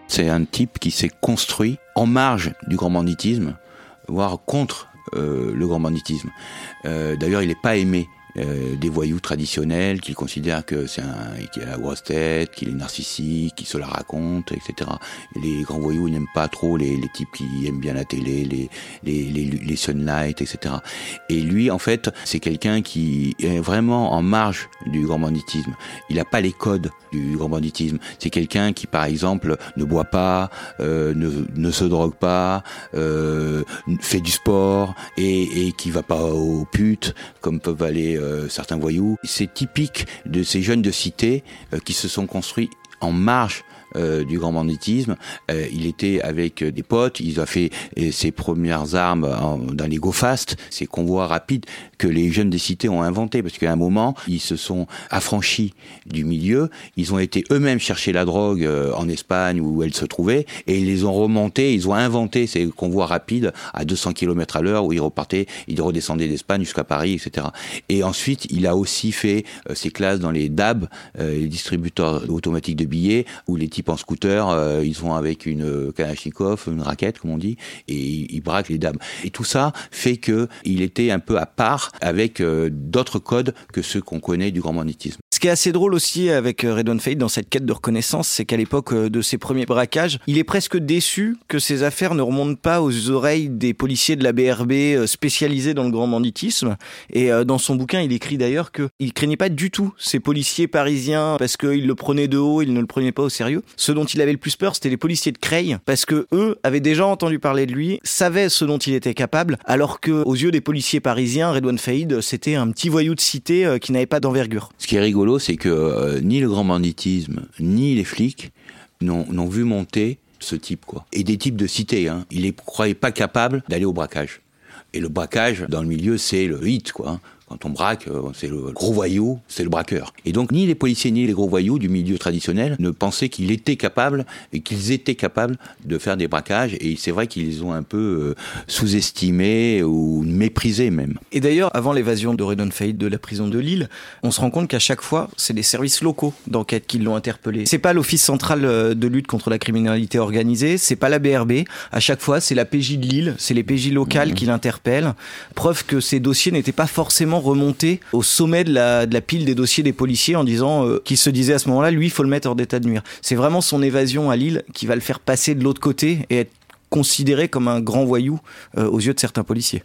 C'est 0.10 0.28
un 0.28 0.44
type 0.44 0.80
qui 0.80 0.92
s'est 0.92 1.12
construit 1.22 1.78
en 1.96 2.08
marge 2.08 2.54
du 2.68 2.76
grand 2.76 2.90
banditisme, 2.90 3.56
voire 4.08 4.40
contre 4.46 4.88
euh, 5.16 5.52
le 5.54 5.68
grand 5.68 5.80
banditisme. 5.80 6.32
Euh, 6.86 7.16
D'ailleurs, 7.16 7.42
il 7.42 7.48
n'est 7.50 7.56
pas 7.56 7.78
aimé 7.78 8.08
euh, 8.38 8.76
des 8.76 8.90
voyous 8.90 9.20
traditionnels, 9.20 10.02
qu'il 10.02 10.16
considère 10.16 10.66
que 10.66 10.88
c'est 10.88 11.02
un 11.02 11.32
qu'il 11.52 11.64
a 11.64 11.68
la 11.68 11.78
grosse 11.78 12.04
tête, 12.04 12.52
qu'il 12.52 12.70
est 12.70 12.74
narcissique, 12.74 13.56
qu'il 13.56 13.68
se 13.68 13.78
la 13.78 13.88
raconte, 13.88 14.52
etc. 14.52 14.90
Les 15.42 15.64
grands 15.64 15.80
voyous 15.80 16.08
ils 16.08 16.14
n'aiment 16.14 16.28
pas 16.34 16.48
trop 16.48 16.78
les, 16.78 16.98
les 16.98 17.10
types 17.10 17.32
qui 17.36 17.68
aiment 17.68 17.80
bien 17.80 17.94
la 17.94 18.06
télé, 18.06 18.46
les 18.46 18.70
les, 19.04 19.24
les, 19.24 19.46
les 19.46 19.76
sunlight, 19.76 20.42
etc. 20.42 20.76
Et 21.30 21.42
lui, 21.42 21.72
en 21.72 21.80
fait, 21.80 22.10
c'est 22.26 22.40
quelqu'un 22.40 22.82
qui 22.82 23.36
est 23.40 23.60
vraiment 23.60 24.14
en 24.14 24.22
marge 24.22 24.70
du 24.86 25.06
grand 25.06 25.20
banditisme. 25.20 25.76
Il 26.10 26.18
n'a 26.18 26.26
pas 26.26 26.42
les 26.42 26.52
codes 26.52 26.92
du 27.12 27.36
grand 27.38 27.50
banditisme. 27.50 27.98
C'est 28.20 28.30
quelqu'un 28.30 28.74
qui, 28.74 28.88
par 28.88 29.06
exemple, 29.06 29.58
ne 29.78 29.84
boit 29.84 30.06
pas, 30.06 30.50
euh, 30.80 31.14
ne, 31.14 31.30
ne 31.56 31.72
se 31.72 31.84
drogue 31.86 32.16
pas, 32.16 32.64
euh, 32.94 33.64
fait 34.00 34.20
du 34.22 34.32
sport 34.32 34.96
et, 35.18 35.68
et 35.68 35.72
qui 35.74 35.92
va 35.92 36.04
pas 36.04 36.24
aux 36.24 36.66
putes 36.66 37.14
comme 37.42 37.60
peuvent 37.60 37.84
aller 37.84 38.18
euh, 38.22 38.50
certains 38.50 38.78
voyous. 38.78 39.18
C'est 39.24 39.54
typique 39.54 40.08
de 40.26 40.44
ces 40.44 40.62
jeunes 40.62 40.82
de 40.82 40.92
cité 40.92 41.44
euh, 41.74 41.80
qui 41.80 41.94
se 41.94 42.08
sont 42.08 42.28
construits 42.28 42.70
en 43.02 43.12
marge 43.12 43.64
euh, 43.98 44.24
du 44.24 44.40
grand 44.40 44.54
banditisme. 44.54 45.18
Euh, 45.50 45.68
il 45.74 45.86
était 45.86 46.22
avec 46.22 46.64
des 46.64 46.84
potes, 46.84 47.20
il 47.20 47.40
a 47.42 47.46
fait 47.46 47.72
euh, 48.00 48.12
ses 48.12 48.32
premières 48.32 48.96
armes 48.96 49.28
dans 49.74 49.86
les 49.86 49.98
go 49.98 50.14
fast, 50.14 50.56
ces 50.70 50.86
convois 50.86 51.28
rapides 51.28 51.66
que 51.98 52.08
les 52.08 52.32
jeunes 52.32 52.50
des 52.50 52.58
cités 52.58 52.88
ont 52.88 53.02
inventés 53.02 53.44
parce 53.44 53.58
qu'à 53.58 53.72
un 53.72 53.76
moment 53.76 54.16
ils 54.28 54.40
se 54.40 54.56
sont 54.56 54.88
affranchis 55.10 55.74
du 56.06 56.24
milieu, 56.24 56.70
ils 56.96 57.14
ont 57.14 57.20
été 57.20 57.44
eux-mêmes 57.52 57.80
chercher 57.80 58.14
la 58.14 58.24
drogue 58.24 58.68
en 58.96 59.10
Espagne 59.10 59.60
où 59.60 59.84
elle 59.84 59.94
se 59.94 60.06
trouvait 60.06 60.46
et 60.68 60.80
ils 60.80 60.86
les 60.86 61.04
ont 61.04 61.14
remontés, 61.14 61.74
ils 61.74 61.90
ont 61.90 61.94
inventé 61.94 62.48
ces 62.48 62.68
convois 62.68 63.08
rapides 63.08 63.52
à 63.74 63.84
200 63.84 64.14
km 64.14 64.58
à 64.58 64.62
l'heure 64.62 64.86
où 64.86 64.94
ils 64.94 65.02
repartaient, 65.02 65.48
ils 65.68 65.82
redescendaient 65.82 66.28
d'Espagne 66.28 66.62
jusqu'à 66.62 66.84
Paris, 66.86 67.14
etc. 67.14 67.48
Et 67.90 68.04
ensuite 68.04 68.48
il 68.50 68.68
a 68.68 68.76
aussi 68.76 69.12
fait 69.12 69.44
ses 69.74 69.92
classes 69.92 70.20
dans 70.20 70.32
les 70.32 70.50
DAB, 70.50 70.88
les 71.20 71.48
distributeurs 71.48 72.24
automatiques 72.30 72.78
de 72.78 72.86
billets 72.86 73.26
où 73.48 73.58
les 73.58 73.68
types 73.68 73.81
types 73.82 73.90
en 73.90 73.98
scooter, 73.98 74.50
euh, 74.50 74.84
ils 74.86 74.96
vont 74.96 75.16
avec 75.16 75.46
une 75.46 75.64
euh, 75.64 75.92
Kalachnikov, 75.92 76.66
une 76.68 76.82
raquette 76.82 77.20
comme 77.20 77.32
on 77.32 77.38
dit, 77.38 77.58
et 77.88 78.28
ils 78.30 78.42
braquent 78.42 78.70
les 78.70 78.78
dames. 78.78 78.98
Et 79.24 79.32
tout 79.32 79.44
ça 79.44 79.74
fait 79.90 80.18
que 80.18 80.48
il 80.64 80.82
était 80.82 81.10
un 81.10 81.20
peu 81.20 81.38
à 81.38 81.46
part 81.46 81.92
avec 82.02 82.42
d'autres 82.42 83.20
codes 83.20 83.54
que 83.74 83.82
ceux 83.82 84.02
qu'on 84.02 84.20
connaît 84.20 84.52
du 84.52 84.62
grand 84.62 84.74
banditisme. 84.74 85.20
Ce 85.34 85.40
qui 85.40 85.48
est 85.48 85.52
assez 85.52 85.72
drôle 85.72 85.96
aussi 85.96 86.30
avec 86.30 86.62
Redon 86.62 87.00
Fate 87.00 87.18
dans 87.18 87.28
cette 87.28 87.50
quête 87.50 87.66
de 87.66 87.74
reconnaissance, 87.74 88.28
c'est 88.28 88.46
qu'à 88.46 88.58
l'époque 88.58 88.94
de 88.94 89.22
ses 89.22 89.38
premiers 89.38 89.66
braquages, 89.66 90.20
il 90.28 90.38
est 90.38 90.44
presque 90.44 90.78
déçu 90.78 91.38
que 91.48 91.58
ses 91.58 91.84
affaires 91.84 92.14
ne 92.14 92.22
remontent 92.22 92.60
pas 92.62 92.82
aux 92.82 93.10
oreilles 93.10 93.50
des 93.50 93.74
policiers 93.74 94.16
de 94.16 94.24
la 94.24 94.34
BRB 94.34 95.06
spécialisés 95.08 95.74
dans 95.74 95.84
le 95.84 95.90
grand 95.90 96.08
banditisme. 96.08 96.78
Et 97.12 97.30
dans 97.46 97.58
son 97.58 97.76
bouquin, 97.76 98.02
il 98.02 98.12
écrit 98.12 98.38
d'ailleurs 98.38 98.72
qu'il 98.72 99.14
craignait 99.14 99.38
pas 99.38 99.50
du 99.50 99.72
tout 99.72 99.94
ces 99.98 100.20
policiers 100.20 100.68
parisiens 100.68 101.38
parce 101.40 101.58
qu'ils 101.58 101.88
le 101.88 101.96
prenaient 101.96 102.28
de 102.28 102.38
haut, 102.38 102.62
ils 102.62 102.74
ne 102.74 102.80
le 102.80 102.86
prenaient 102.86 103.12
pas 103.12 103.24
au 103.24 103.30
sérieux. 103.30 103.64
Ce 103.78 103.92
dont 103.92 104.06
il 104.06 104.22
avait 104.22 104.32
le 104.32 104.38
plus 104.38 104.56
peur, 104.56 104.76
c'était 104.76 104.90
les 104.90 104.98
policiers 104.98 105.32
de 105.32 105.38
Creil, 105.38 105.78
parce 105.86 106.06
que 106.06 106.28
eux 106.32 106.58
avaient 106.64 106.80
déjà 106.80 107.06
entendu 107.06 107.40
parler 107.40 107.66
de 107.66 107.74
lui, 107.74 108.00
savaient 108.04 108.50
ce 108.50 108.66
dont 108.66 108.78
il 108.78 108.94
était 108.94 109.14
capable, 109.14 109.58
alors 109.66 110.00
que 110.00 110.24
aux 110.24 110.36
yeux 110.36 110.52
des 110.52 110.62
policiers 110.62 111.00
parisiens, 111.00 111.52
Redouane 111.52 111.78
Faïd, 111.78 112.22
c'était 112.22 112.56
un 112.56 112.70
petit 112.72 112.90
voyou 112.90 113.16
de 113.16 113.22
cité 113.22 113.66
euh, 113.66 113.78
qui 113.78 113.92
n'avait 113.92 114.06
pas 114.06 114.20
d'envergure. 114.20 114.70
Ce 114.78 114.88
qui 114.88 114.96
est 114.96 115.02
rigolo, 115.02 115.40
c'est 115.40 115.56
que 115.56 115.70
euh, 115.70 116.20
ni 116.22 116.40
le 116.40 116.50
grand 116.50 116.66
banditisme, 116.66 117.42
ni 117.60 117.96
les 117.96 118.04
flics 118.04 118.52
n'ont 119.02 119.48
vu 119.48 119.64
monter 119.64 120.20
ce 120.40 120.56
type, 120.56 120.86
quoi. 120.86 121.06
Et 121.12 121.24
des 121.24 121.38
types 121.38 121.56
de 121.56 121.68
cité, 121.68 122.08
hein. 122.08 122.26
Ils 122.30 122.46
ne 122.46 122.52
croyaient 122.52 122.94
pas 122.94 123.12
capables 123.12 123.64
d'aller 123.68 123.86
au 123.86 123.94
braquage. 123.94 124.42
Et 124.94 125.00
le 125.00 125.08
braquage, 125.08 125.66
dans 125.70 125.82
le 125.82 125.88
milieu, 125.88 126.18
c'est 126.18 126.46
le 126.48 126.68
hit, 126.68 126.92
quoi. 126.92 127.20
Quand 127.52 127.66
on 127.66 127.70
braque, 127.70 128.08
euh, 128.08 128.22
c'est 128.34 128.48
le 128.48 128.72
gros 128.72 128.94
voyou, 128.94 129.38
c'est 129.50 129.64
le 129.64 129.70
braqueur. 129.70 130.14
Et 130.24 130.32
donc 130.32 130.54
ni 130.54 130.66
les 130.66 130.74
policiers 130.74 131.12
ni 131.12 131.28
les 131.28 131.34
gros 131.34 131.50
voyous 131.50 131.80
du 131.80 131.90
milieu 131.90 132.18
traditionnel 132.18 132.78
ne 132.80 132.92
pensaient 132.92 133.28
qu'il 133.28 133.52
était 133.52 133.76
capable 133.76 134.26
et 134.54 134.62
qu'ils 134.62 134.92
étaient 134.94 135.16
capables 135.16 135.58
de 135.84 135.98
faire 135.98 136.16
des 136.16 136.30
braquages. 136.30 136.78
Et 136.80 136.96
c'est 136.98 137.12
vrai 137.12 137.28
qu'ils 137.28 137.66
ont 137.66 137.74
un 137.74 137.84
peu 137.84 137.98
euh, 137.98 138.36
sous-estimé 138.68 139.84
ou 139.84 140.24
méprisé 140.26 140.92
même. 140.92 141.16
Et 141.34 141.42
d'ailleurs, 141.42 141.76
avant 141.76 141.92
l'évasion 141.92 142.36
de 142.36 142.42
Redon 142.42 142.72
Faïd 142.72 142.98
de 142.98 143.08
la 143.08 143.18
prison 143.18 143.50
de 143.50 143.60
Lille, 143.60 143.90
on 144.24 144.32
se 144.32 144.40
rend 144.40 144.50
compte 144.50 144.70
qu'à 144.70 144.80
chaque 144.80 145.02
fois, 145.02 145.30
c'est 145.36 145.54
des 145.54 145.62
services 145.62 146.02
locaux 146.02 146.34
d'enquête 146.48 146.88
qui 146.88 147.00
l'ont 147.00 147.18
interpellé. 147.18 147.66
C'est 147.66 147.80
pas 147.80 147.92
l'Office 147.92 148.24
central 148.24 148.64
euh, 148.64 148.94
de 148.94 149.08
lutte 149.08 149.28
contre 149.28 149.50
la 149.50 149.60
criminalité 149.60 150.20
organisée, 150.20 150.78
c'est 150.78 150.96
pas 150.96 151.10
la 151.10 151.20
BRB. 151.20 151.64
À 151.92 152.00
chaque 152.00 152.22
fois, 152.22 152.40
c'est 152.40 152.56
la 152.56 152.64
PJ 152.64 152.98
de 152.98 153.08
Lille, 153.08 153.36
c'est 153.38 153.54
les 153.54 153.64
PJ 153.64 153.92
locales 153.92 154.30
mmh. 154.30 154.36
qui 154.36 154.46
l'interpellent. 154.46 155.16
Preuve 155.54 155.84
que 155.84 156.00
ces 156.00 156.22
dossiers 156.22 156.54
n'étaient 156.54 156.72
pas 156.72 156.88
forcément 156.88 157.41
remonter 157.42 158.00
au 158.14 158.24
sommet 158.24 158.64
de 158.64 158.74
la, 158.74 159.06
pile 159.22 159.46
des 159.46 159.56
dossiers 159.56 159.84
des 159.84 159.94
policiers 159.94 160.36
en 160.36 160.44
disant 160.44 160.86
euh, 160.86 161.02
qu'il 161.04 161.18
se 161.18 161.30
disait 161.30 161.54
à 161.54 161.60
ce 161.60 161.70
moment-là, 161.70 161.92
lui, 161.92 162.08
il 162.08 162.10
faut 162.10 162.24
le 162.24 162.30
mettre 162.30 162.48
hors 162.48 162.56
d'état 162.56 162.80
de 162.80 162.88
nuire. 162.88 163.04
C'est 163.22 163.36
vraiment 163.36 163.62
son 163.62 163.82
évasion 163.82 164.30
à 164.30 164.36
Lille 164.36 164.64
qui 164.74 164.86
va 164.86 164.96
le 164.96 165.02
faire 165.02 165.20
passer 165.20 165.56
de 165.56 165.64
l'autre 165.64 165.82
côté 165.82 166.26
et 166.30 166.40
être 166.40 166.52
considéré 166.90 167.48
comme 167.48 167.68
un 167.68 167.80
grand 167.80 168.06
voyou 168.06 168.40
euh, 168.78 168.90
aux 168.90 169.00
yeux 169.00 169.14
de 169.14 169.20
certains 169.20 169.44
policiers. 169.44 169.84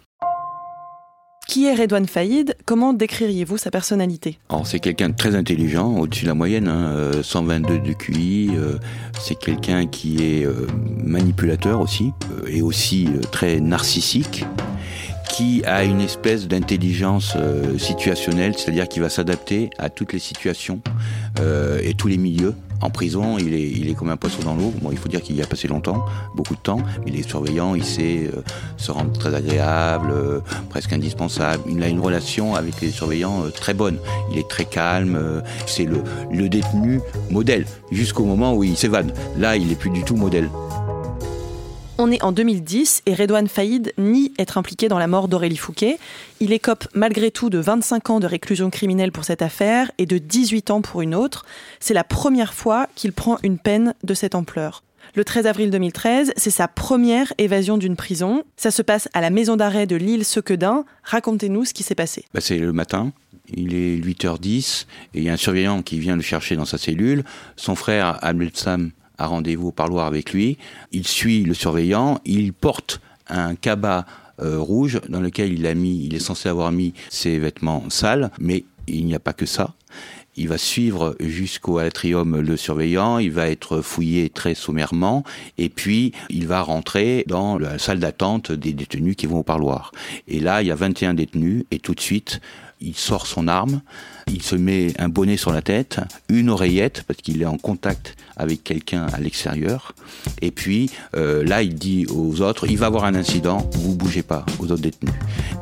Qui 1.46 1.66
est 1.66 1.74
Redouane 1.74 2.06
Faïd? 2.06 2.56
Comment 2.64 2.92
décririez-vous 2.92 3.56
sa 3.56 3.70
personnalité? 3.70 4.40
C'est 4.64 4.80
quelqu'un 4.80 5.10
de 5.10 5.14
très 5.14 5.36
intelligent, 5.36 5.96
au-dessus 5.96 6.24
de 6.24 6.28
la 6.28 6.34
moyenne, 6.34 6.68
122 7.22 7.72
hein, 7.72 7.76
euh, 7.76 7.88
de 7.88 7.92
QI. 7.92 8.50
c'est 9.20 9.38
quelqu'un 9.38 9.86
qui 9.86 10.24
est 10.24 10.46
manipulateur 11.04 11.80
aussi, 11.80 12.10
et 12.48 12.62
aussi 12.62 13.08
très 13.30 13.60
narcissique 13.60 14.44
qui 15.28 15.64
a 15.64 15.84
une 15.84 16.00
espèce 16.00 16.48
d'intelligence 16.48 17.34
euh, 17.36 17.78
situationnelle, 17.78 18.54
c'est-à-dire 18.56 18.88
qu'il 18.88 19.02
va 19.02 19.08
s'adapter 19.08 19.70
à 19.78 19.90
toutes 19.90 20.12
les 20.12 20.18
situations 20.18 20.80
euh, 21.40 21.80
et 21.82 21.94
tous 21.94 22.08
les 22.08 22.16
milieux. 22.16 22.54
En 22.82 22.90
prison, 22.90 23.38
il 23.38 23.54
est, 23.54 23.70
il 23.70 23.88
est 23.88 23.94
comme 23.94 24.10
un 24.10 24.18
poisson 24.18 24.42
dans 24.42 24.54
l'eau. 24.54 24.72
Bon, 24.82 24.90
il 24.92 24.98
faut 24.98 25.08
dire 25.08 25.22
qu'il 25.22 25.34
y 25.34 25.42
a 25.42 25.46
passé 25.46 25.66
longtemps, 25.66 26.04
beaucoup 26.34 26.54
de 26.54 26.60
temps. 26.60 26.80
Il 27.06 27.18
est 27.18 27.26
surveillant, 27.26 27.74
il 27.74 27.84
sait 27.84 28.30
euh, 28.34 28.42
se 28.76 28.90
rendre 28.90 29.12
très 29.12 29.34
agréable, 29.34 30.12
presque 30.68 30.92
indispensable. 30.92 31.62
Il 31.70 31.82
a 31.82 31.88
une 31.88 32.00
relation 32.00 32.54
avec 32.54 32.80
les 32.82 32.90
surveillants 32.90 33.44
très 33.54 33.72
bonne. 33.72 33.98
Il 34.30 34.38
est 34.38 34.48
très 34.48 34.66
calme. 34.66 35.42
c'est 35.66 35.84
le, 35.84 36.02
le 36.30 36.48
détenu 36.48 37.00
modèle 37.30 37.64
jusqu'au 37.90 38.24
moment 38.24 38.54
où 38.54 38.62
il 38.62 38.76
s'évade. 38.76 39.12
Là, 39.38 39.56
il 39.56 39.72
est 39.72 39.76
plus 39.76 39.90
du 39.90 40.02
tout 40.02 40.16
modèle. 40.16 40.50
On 41.98 42.12
est 42.12 42.22
en 42.22 42.30
2010 42.30 43.04
et 43.06 43.14
Redouane 43.14 43.48
Faïd 43.48 43.94
nie 43.96 44.34
être 44.38 44.58
impliqué 44.58 44.88
dans 44.88 44.98
la 44.98 45.06
mort 45.06 45.28
d'Aurélie 45.28 45.56
Fouquet. 45.56 45.98
Il 46.40 46.52
écope 46.52 46.86
malgré 46.92 47.30
tout 47.30 47.48
de 47.48 47.56
25 47.56 48.10
ans 48.10 48.20
de 48.20 48.26
réclusion 48.26 48.68
criminelle 48.68 49.12
pour 49.12 49.24
cette 49.24 49.40
affaire 49.40 49.90
et 49.96 50.04
de 50.04 50.18
18 50.18 50.70
ans 50.70 50.82
pour 50.82 51.00
une 51.00 51.14
autre. 51.14 51.46
C'est 51.80 51.94
la 51.94 52.04
première 52.04 52.52
fois 52.52 52.86
qu'il 52.96 53.14
prend 53.14 53.38
une 53.42 53.56
peine 53.56 53.94
de 54.04 54.12
cette 54.12 54.34
ampleur. 54.34 54.82
Le 55.14 55.24
13 55.24 55.46
avril 55.46 55.70
2013, 55.70 56.34
c'est 56.36 56.50
sa 56.50 56.68
première 56.68 57.32
évasion 57.38 57.78
d'une 57.78 57.96
prison. 57.96 58.44
Ça 58.58 58.70
se 58.70 58.82
passe 58.82 59.08
à 59.14 59.22
la 59.22 59.30
maison 59.30 59.56
d'arrêt 59.56 59.86
de 59.86 59.96
l'île 59.96 60.26
Sequedin. 60.26 60.84
Racontez-nous 61.02 61.64
ce 61.64 61.72
qui 61.72 61.82
s'est 61.82 61.94
passé. 61.94 62.26
Bah, 62.34 62.42
c'est 62.42 62.58
le 62.58 62.74
matin. 62.74 63.12
Il 63.54 63.74
est 63.74 63.96
8h10 63.96 64.84
et 65.14 65.18
il 65.18 65.22
y 65.22 65.30
a 65.30 65.32
un 65.32 65.38
surveillant 65.38 65.80
qui 65.80 65.98
vient 65.98 66.16
le 66.16 66.22
chercher 66.22 66.56
dans 66.56 66.66
sa 66.66 66.76
cellule. 66.76 67.24
Son 67.56 67.74
frère, 67.74 68.18
Abdel 68.20 68.50
Sam, 68.52 68.90
a 69.18 69.26
rendez-vous 69.26 69.68
au 69.68 69.72
parloir 69.72 70.06
avec 70.06 70.32
lui. 70.32 70.58
Il 70.92 71.06
suit 71.06 71.42
le 71.42 71.54
surveillant, 71.54 72.20
il 72.24 72.52
porte 72.52 73.00
un 73.28 73.54
cabas 73.54 74.04
euh, 74.40 74.58
rouge 74.58 75.00
dans 75.08 75.20
lequel 75.20 75.52
il 75.52 75.66
a 75.66 75.74
mis, 75.74 76.04
il 76.04 76.14
est 76.14 76.20
censé 76.20 76.48
avoir 76.48 76.70
mis 76.70 76.92
ses 77.08 77.38
vêtements 77.38 77.88
sales, 77.88 78.30
mais 78.38 78.64
il 78.86 79.06
n'y 79.06 79.14
a 79.14 79.18
pas 79.18 79.32
que 79.32 79.46
ça. 79.46 79.74
Il 80.38 80.48
va 80.48 80.58
suivre 80.58 81.16
jusqu'au 81.18 81.78
atrium 81.78 82.38
le 82.40 82.56
surveillant, 82.58 83.18
il 83.18 83.30
va 83.30 83.48
être 83.48 83.80
fouillé 83.80 84.28
très 84.28 84.54
sommairement, 84.54 85.24
et 85.56 85.70
puis 85.70 86.12
il 86.28 86.46
va 86.46 86.60
rentrer 86.60 87.24
dans 87.26 87.56
la 87.56 87.78
salle 87.78 88.00
d'attente 88.00 88.52
des 88.52 88.74
détenus 88.74 89.16
qui 89.16 89.26
vont 89.26 89.38
au 89.38 89.42
parloir. 89.42 89.92
Et 90.28 90.40
là, 90.40 90.60
il 90.60 90.68
y 90.68 90.70
a 90.70 90.74
21 90.74 91.14
détenus, 91.14 91.64
et 91.70 91.78
tout 91.78 91.94
de 91.94 92.00
suite, 92.00 92.40
il 92.82 92.94
sort 92.94 93.26
son 93.26 93.48
arme, 93.48 93.80
il 94.30 94.42
se 94.42 94.56
met 94.56 94.92
un 94.98 95.08
bonnet 95.08 95.36
sur 95.36 95.52
la 95.52 95.62
tête, 95.62 96.00
une 96.28 96.50
oreillette, 96.50 97.04
parce 97.06 97.20
qu'il 97.20 97.40
est 97.42 97.46
en 97.46 97.58
contact 97.58 98.16
avec 98.36 98.64
quelqu'un 98.64 99.06
à 99.12 99.20
l'extérieur. 99.20 99.94
Et 100.42 100.50
puis 100.50 100.90
euh, 101.16 101.44
là, 101.44 101.62
il 101.62 101.74
dit 101.74 102.06
aux 102.06 102.40
autres, 102.40 102.66
il 102.68 102.76
va 102.76 102.86
avoir 102.86 103.04
un 103.04 103.14
incident, 103.14 103.68
vous 103.74 103.94
bougez 103.94 104.22
pas, 104.22 104.44
aux 104.58 104.64
autres 104.64 104.82
détenus. 104.82 105.14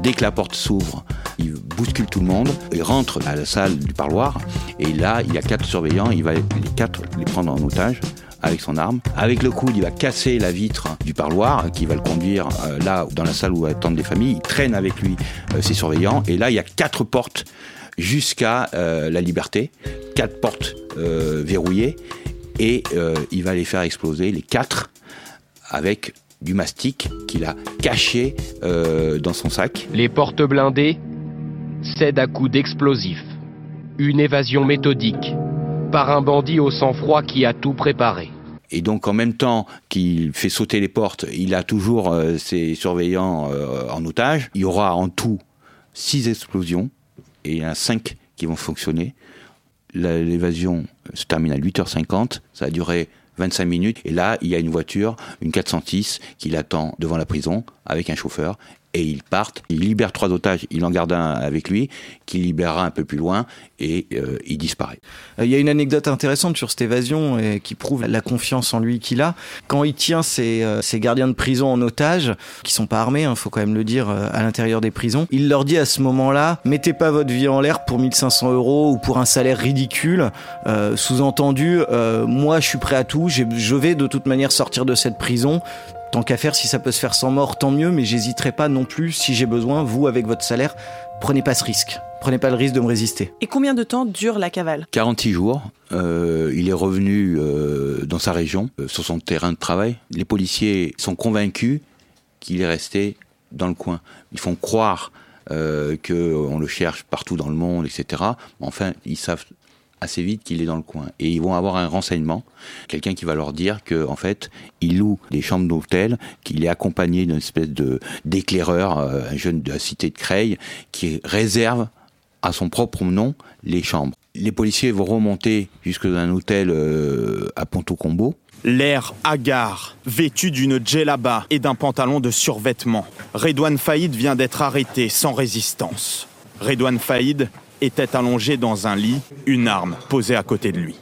Dès 0.02 0.12
que 0.12 0.22
la 0.22 0.32
porte 0.32 0.54
s'ouvre, 0.54 1.04
il 1.38 1.52
bouscule 1.52 2.06
tout 2.06 2.20
le 2.20 2.26
monde, 2.26 2.50
il 2.72 2.82
rentre 2.82 3.20
à 3.26 3.36
la 3.36 3.44
salle 3.44 3.78
du 3.78 3.92
parloir, 3.92 4.40
et 4.78 4.92
là, 4.92 5.22
il 5.22 5.34
y 5.34 5.38
a 5.38 5.42
quatre 5.42 5.64
surveillants, 5.64 6.10
il 6.10 6.24
va 6.24 6.34
les 6.34 6.42
quatre 6.74 7.02
les 7.18 7.24
prendre 7.24 7.52
en 7.52 7.62
otage 7.62 8.00
avec 8.44 8.60
son 8.60 8.76
arme. 8.76 9.00
Avec 9.16 9.42
le 9.42 9.50
coude, 9.50 9.72
il 9.74 9.82
va 9.82 9.90
casser 9.90 10.38
la 10.38 10.52
vitre 10.52 10.88
du 11.04 11.14
parloir 11.14 11.70
qui 11.72 11.86
va 11.86 11.94
le 11.94 12.00
conduire 12.00 12.48
euh, 12.66 12.78
là, 12.80 13.06
dans 13.12 13.24
la 13.24 13.32
salle 13.32 13.52
où 13.52 13.64
attendent 13.66 13.96
des 13.96 14.04
familles. 14.04 14.32
Il 14.36 14.40
traîne 14.42 14.74
avec 14.74 15.00
lui 15.00 15.16
euh, 15.54 15.62
ses 15.62 15.74
surveillants. 15.74 16.22
Et 16.28 16.36
là, 16.36 16.50
il 16.50 16.54
y 16.54 16.58
a 16.58 16.62
quatre 16.62 17.04
portes 17.04 17.44
jusqu'à 17.98 18.68
euh, 18.74 19.10
la 19.10 19.20
liberté. 19.20 19.70
Quatre 20.14 20.40
portes 20.40 20.74
verrouillées. 20.96 21.96
Et 22.60 22.84
il 23.32 23.42
va 23.42 23.52
les 23.52 23.64
faire 23.64 23.80
exploser, 23.80 24.30
les 24.30 24.42
quatre, 24.42 24.92
avec 25.68 26.14
du 26.40 26.54
mastic 26.54 27.08
qu'il 27.26 27.44
a 27.44 27.56
caché 27.82 28.36
dans 28.62 29.32
son 29.32 29.50
sac. 29.50 29.88
Les 29.92 30.08
portes 30.08 30.40
blindées 30.40 30.98
cèdent 31.82 32.20
à 32.20 32.28
coups 32.28 32.52
d'explosifs. 32.52 33.24
Une 33.98 34.20
évasion 34.20 34.64
méthodique 34.64 35.34
par 35.90 36.10
un 36.10 36.22
bandit 36.22 36.60
au 36.60 36.70
sang-froid 36.70 37.22
qui 37.22 37.44
a 37.44 37.52
tout 37.52 37.74
préparé. 37.74 38.30
Et 38.70 38.80
donc 38.80 39.06
en 39.06 39.12
même 39.12 39.34
temps 39.34 39.66
qu'il 39.88 40.32
fait 40.32 40.48
sauter 40.48 40.80
les 40.80 40.88
portes, 40.88 41.26
il 41.32 41.54
a 41.54 41.62
toujours 41.62 42.12
euh, 42.12 42.36
ses 42.38 42.74
surveillants 42.74 43.48
euh, 43.52 43.88
en 43.88 44.04
otage. 44.04 44.50
Il 44.54 44.62
y 44.62 44.64
aura 44.64 44.96
en 44.96 45.08
tout 45.08 45.38
six 45.92 46.28
explosions 46.28 46.90
et 47.44 47.52
il 47.52 47.58
y 47.58 47.66
en 47.66 47.70
a 47.70 47.74
cinq 47.74 48.16
qui 48.36 48.46
vont 48.46 48.56
fonctionner. 48.56 49.14
L'évasion 49.94 50.84
se 51.14 51.24
termine 51.24 51.52
à 51.52 51.56
8h50, 51.56 52.40
ça 52.52 52.64
a 52.64 52.70
duré 52.70 53.08
25 53.38 53.64
minutes. 53.64 54.00
Et 54.04 54.10
là, 54.10 54.38
il 54.40 54.48
y 54.48 54.54
a 54.54 54.58
une 54.58 54.70
voiture, 54.70 55.16
une 55.40 55.52
406, 55.52 56.20
qui 56.38 56.50
l'attend 56.50 56.94
devant 56.98 57.16
la 57.16 57.26
prison 57.26 57.64
avec 57.86 58.10
un 58.10 58.14
chauffeur 58.14 58.58
et 58.94 59.02
ils 59.02 59.22
partent. 59.22 59.62
Il 59.68 59.80
libère 59.80 60.12
trois 60.12 60.30
otages, 60.30 60.66
il 60.70 60.84
en 60.84 60.90
garde 60.90 61.12
un 61.12 61.32
avec 61.32 61.68
lui, 61.68 61.90
qui 62.26 62.38
libérera 62.38 62.84
un 62.84 62.90
peu 62.90 63.04
plus 63.04 63.18
loin, 63.18 63.44
et 63.80 64.06
euh, 64.14 64.38
il 64.46 64.56
disparaît. 64.56 65.00
Euh, 65.38 65.44
il 65.44 65.50
y 65.50 65.54
a 65.54 65.58
une 65.58 65.68
anecdote 65.68 66.08
intéressante 66.08 66.56
sur 66.56 66.70
cette 66.70 66.82
évasion 66.82 67.38
et 67.38 67.60
qui 67.60 67.74
prouve 67.74 68.06
la 68.06 68.20
confiance 68.20 68.72
en 68.72 68.78
lui 68.78 69.00
qu'il 69.00 69.20
a. 69.20 69.34
Quand 69.66 69.84
il 69.84 69.94
tient 69.94 70.22
ses, 70.22 70.62
euh, 70.62 70.80
ses, 70.80 71.00
gardiens 71.00 71.28
de 71.28 71.32
prison 71.32 71.72
en 71.72 71.82
otage, 71.82 72.32
qui 72.62 72.72
sont 72.72 72.86
pas 72.86 73.00
armés, 73.00 73.22
il 73.22 73.24
hein, 73.24 73.34
faut 73.34 73.50
quand 73.50 73.60
même 73.60 73.74
le 73.74 73.84
dire, 73.84 74.08
à 74.08 74.42
l'intérieur 74.42 74.80
des 74.80 74.92
prisons, 74.92 75.26
il 75.30 75.48
leur 75.48 75.64
dit 75.64 75.76
à 75.76 75.84
ce 75.84 76.00
moment-là, 76.02 76.60
mettez 76.64 76.92
pas 76.92 77.10
votre 77.10 77.32
vie 77.32 77.48
en 77.48 77.60
l'air 77.60 77.84
pour 77.84 77.98
1500 77.98 78.52
euros 78.52 78.92
ou 78.92 78.98
pour 78.98 79.18
un 79.18 79.24
salaire 79.24 79.58
ridicule. 79.58 80.30
Sous-entendu, 80.94 81.80
moi 82.26 82.60
je 82.60 82.68
suis 82.68 82.78
prêt 82.78 82.96
à 82.96 83.04
tout, 83.04 83.28
je 83.28 83.74
vais 83.74 83.94
de 83.94 84.06
toute 84.06 84.26
manière 84.26 84.52
sortir 84.52 84.84
de 84.84 84.94
cette 84.94 85.18
prison 85.18 85.60
Tant 86.14 86.22
qu'à 86.22 86.36
faire, 86.36 86.54
si 86.54 86.68
ça 86.68 86.78
peut 86.78 86.92
se 86.92 87.00
faire 87.00 87.12
sans 87.12 87.32
mort, 87.32 87.58
tant 87.58 87.72
mieux, 87.72 87.90
mais 87.90 88.04
j'hésiterai 88.04 88.52
pas 88.52 88.68
non 88.68 88.84
plus, 88.84 89.10
si 89.10 89.34
j'ai 89.34 89.46
besoin, 89.46 89.82
vous, 89.82 90.06
avec 90.06 90.28
votre 90.28 90.44
salaire, 90.44 90.76
prenez 91.20 91.42
pas 91.42 91.54
ce 91.54 91.64
risque. 91.64 91.98
Prenez 92.20 92.38
pas 92.38 92.50
le 92.50 92.54
risque 92.54 92.72
de 92.72 92.78
me 92.78 92.86
résister. 92.86 93.32
Et 93.40 93.48
combien 93.48 93.74
de 93.74 93.82
temps 93.82 94.04
dure 94.04 94.38
la 94.38 94.48
cavale? 94.48 94.86
46 94.92 95.32
jours. 95.32 95.62
Euh, 95.90 96.52
il 96.54 96.68
est 96.68 96.72
revenu 96.72 97.36
euh, 97.36 98.06
dans 98.06 98.20
sa 98.20 98.30
région, 98.30 98.70
euh, 98.78 98.86
sur 98.86 99.04
son 99.04 99.18
terrain 99.18 99.50
de 99.50 99.56
travail. 99.56 99.96
Les 100.12 100.24
policiers 100.24 100.94
sont 100.98 101.16
convaincus 101.16 101.80
qu'il 102.38 102.60
est 102.60 102.68
resté 102.68 103.16
dans 103.50 103.66
le 103.66 103.74
coin. 103.74 104.00
Ils 104.30 104.38
font 104.38 104.54
croire 104.54 105.10
euh, 105.50 105.96
qu'on 105.96 106.60
le 106.60 106.66
cherche 106.68 107.02
partout 107.02 107.36
dans 107.36 107.48
le 107.48 107.56
monde, 107.56 107.86
etc. 107.86 108.22
Enfin, 108.60 108.92
ils 109.04 109.16
savent 109.16 109.44
assez 110.04 110.22
vite 110.22 110.42
qu'il 110.44 110.62
est 110.62 110.66
dans 110.66 110.76
le 110.76 110.82
coin. 110.82 111.06
Et 111.18 111.28
ils 111.28 111.42
vont 111.42 111.54
avoir 111.54 111.76
un 111.76 111.88
renseignement, 111.88 112.44
quelqu'un 112.88 113.14
qui 113.14 113.24
va 113.24 113.34
leur 113.34 113.52
dire 113.52 113.82
que 113.84 114.06
en 114.06 114.16
fait, 114.16 114.50
il 114.80 114.98
loue 114.98 115.18
des 115.30 115.42
chambres 115.42 115.66
d'hôtel, 115.66 116.18
qu'il 116.44 116.64
est 116.64 116.68
accompagné 116.68 117.26
d'une 117.26 117.36
espèce 117.36 117.70
de 117.70 117.98
d'éclaireur, 118.24 118.98
euh, 118.98 119.22
un 119.30 119.36
jeune 119.36 119.62
de 119.62 119.72
la 119.72 119.78
cité 119.78 120.10
de 120.10 120.16
Creil, 120.16 120.58
qui 120.92 121.20
réserve 121.24 121.88
à 122.42 122.52
son 122.52 122.68
propre 122.68 123.04
nom 123.04 123.34
les 123.64 123.82
chambres. 123.82 124.14
Les 124.34 124.52
policiers 124.52 124.92
vont 124.92 125.04
remonter 125.04 125.68
jusque 125.82 126.06
dans 126.06 126.16
un 126.16 126.30
hôtel 126.30 126.68
euh, 126.70 127.48
à 127.56 127.66
Ponto 127.66 127.96
Combo. 127.96 128.34
L'air 128.64 129.14
hagard, 129.24 129.96
vêtu 130.06 130.50
d'une 130.50 130.80
djellaba 130.84 131.46
et 131.50 131.58
d'un 131.58 131.74
pantalon 131.74 132.20
de 132.20 132.30
survêtement. 132.30 133.06
Redouane 133.34 133.78
Faïd 133.78 134.14
vient 134.14 134.36
d'être 134.36 134.62
arrêté 134.62 135.08
sans 135.08 135.34
résistance. 135.34 136.28
Redouane 136.60 136.98
Faïd 136.98 137.48
était 137.84 138.16
allongé 138.16 138.56
dans 138.56 138.86
un 138.86 138.96
lit, 138.96 139.20
une 139.46 139.68
arme 139.68 139.96
posée 140.08 140.36
à 140.36 140.42
côté 140.42 140.72
de 140.72 140.80
lui. 140.80 140.96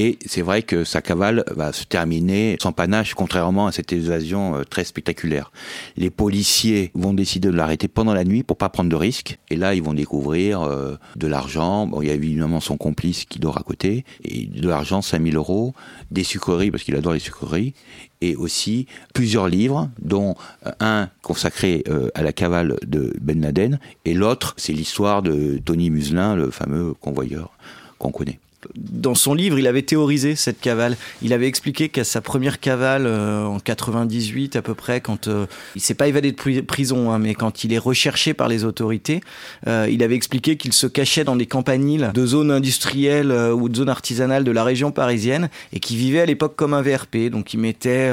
Et 0.00 0.16
c'est 0.26 0.42
vrai 0.42 0.62
que 0.62 0.84
sa 0.84 1.02
cavale 1.02 1.42
va 1.50 1.72
se 1.72 1.82
terminer 1.82 2.56
sans 2.62 2.70
panache, 2.70 3.14
contrairement 3.14 3.66
à 3.66 3.72
cette 3.72 3.92
évasion 3.92 4.54
euh, 4.54 4.62
très 4.62 4.84
spectaculaire. 4.84 5.50
Les 5.96 6.08
policiers 6.08 6.92
vont 6.94 7.12
décider 7.12 7.48
de 7.48 7.56
l'arrêter 7.56 7.88
pendant 7.88 8.14
la 8.14 8.22
nuit 8.22 8.44
pour 8.44 8.56
pas 8.56 8.68
prendre 8.68 8.90
de 8.90 8.94
risques. 8.94 9.40
Et 9.50 9.56
là, 9.56 9.74
ils 9.74 9.82
vont 9.82 9.94
découvrir 9.94 10.62
euh, 10.62 10.94
de 11.16 11.26
l'argent. 11.26 11.88
Bon, 11.88 12.00
il 12.00 12.06
y 12.06 12.10
a 12.12 12.14
évidemment 12.14 12.60
son 12.60 12.76
complice 12.76 13.24
qui 13.24 13.40
dort 13.40 13.58
à 13.58 13.62
côté. 13.62 14.04
Et 14.22 14.46
de 14.46 14.68
l'argent, 14.68 15.02
5000 15.02 15.34
euros. 15.34 15.74
Des 16.12 16.22
sucreries, 16.22 16.70
parce 16.70 16.84
qu'il 16.84 16.94
adore 16.94 17.14
les 17.14 17.18
sucreries. 17.18 17.74
Et 18.20 18.36
aussi 18.36 18.86
plusieurs 19.14 19.48
livres, 19.48 19.90
dont 20.00 20.36
euh, 20.64 20.70
un 20.78 21.08
consacré 21.22 21.82
à 22.14 22.22
la 22.22 22.32
cavale 22.32 22.76
de 22.86 23.12
Ben 23.20 23.40
Laden. 23.40 23.80
Et 24.04 24.14
l'autre, 24.14 24.54
c'est 24.58 24.72
l'histoire 24.72 25.22
de 25.22 25.58
Tony 25.64 25.90
Muselin, 25.90 26.36
le 26.36 26.52
fameux 26.52 26.94
convoyeur 26.94 27.50
qu'on 27.98 28.12
connaît 28.12 28.38
dans 28.74 29.14
son 29.14 29.34
livre, 29.34 29.58
il 29.58 29.66
avait 29.66 29.82
théorisé 29.82 30.34
cette 30.34 30.60
cavale. 30.60 30.96
Il 31.22 31.32
avait 31.32 31.46
expliqué 31.46 31.88
qu'à 31.88 32.02
sa 32.04 32.20
première 32.20 32.58
cavale 32.58 33.06
euh, 33.06 33.44
en 33.44 33.60
98 33.60 34.56
à 34.56 34.62
peu 34.62 34.74
près, 34.74 35.00
quand 35.00 35.28
euh, 35.28 35.46
il 35.76 35.80
s'est 35.80 35.94
pas 35.94 36.08
évadé 36.08 36.32
de 36.32 36.36
pri- 36.36 36.62
prison, 36.62 37.12
hein, 37.12 37.18
mais 37.18 37.34
quand 37.34 37.62
il 37.62 37.72
est 37.72 37.78
recherché 37.78 38.34
par 38.34 38.48
les 38.48 38.64
autorités, 38.64 39.20
euh, 39.68 39.86
il 39.90 40.02
avait 40.02 40.16
expliqué 40.16 40.56
qu'il 40.56 40.72
se 40.72 40.86
cachait 40.88 41.24
dans 41.24 41.36
des 41.36 41.46
campaniles 41.46 42.10
de 42.12 42.26
zones 42.26 42.50
industrielles 42.50 43.30
ou 43.32 43.68
de 43.68 43.76
zones 43.76 43.88
artisanales 43.88 44.44
de 44.44 44.50
la 44.50 44.64
région 44.64 44.90
parisienne 44.90 45.50
et 45.72 45.78
qui 45.80 45.96
vivait 45.96 46.20
à 46.20 46.26
l'époque 46.26 46.56
comme 46.56 46.74
un 46.74 46.82
VRP. 46.82 47.30
Donc 47.30 47.54
il 47.54 47.60
mettait 47.60 48.10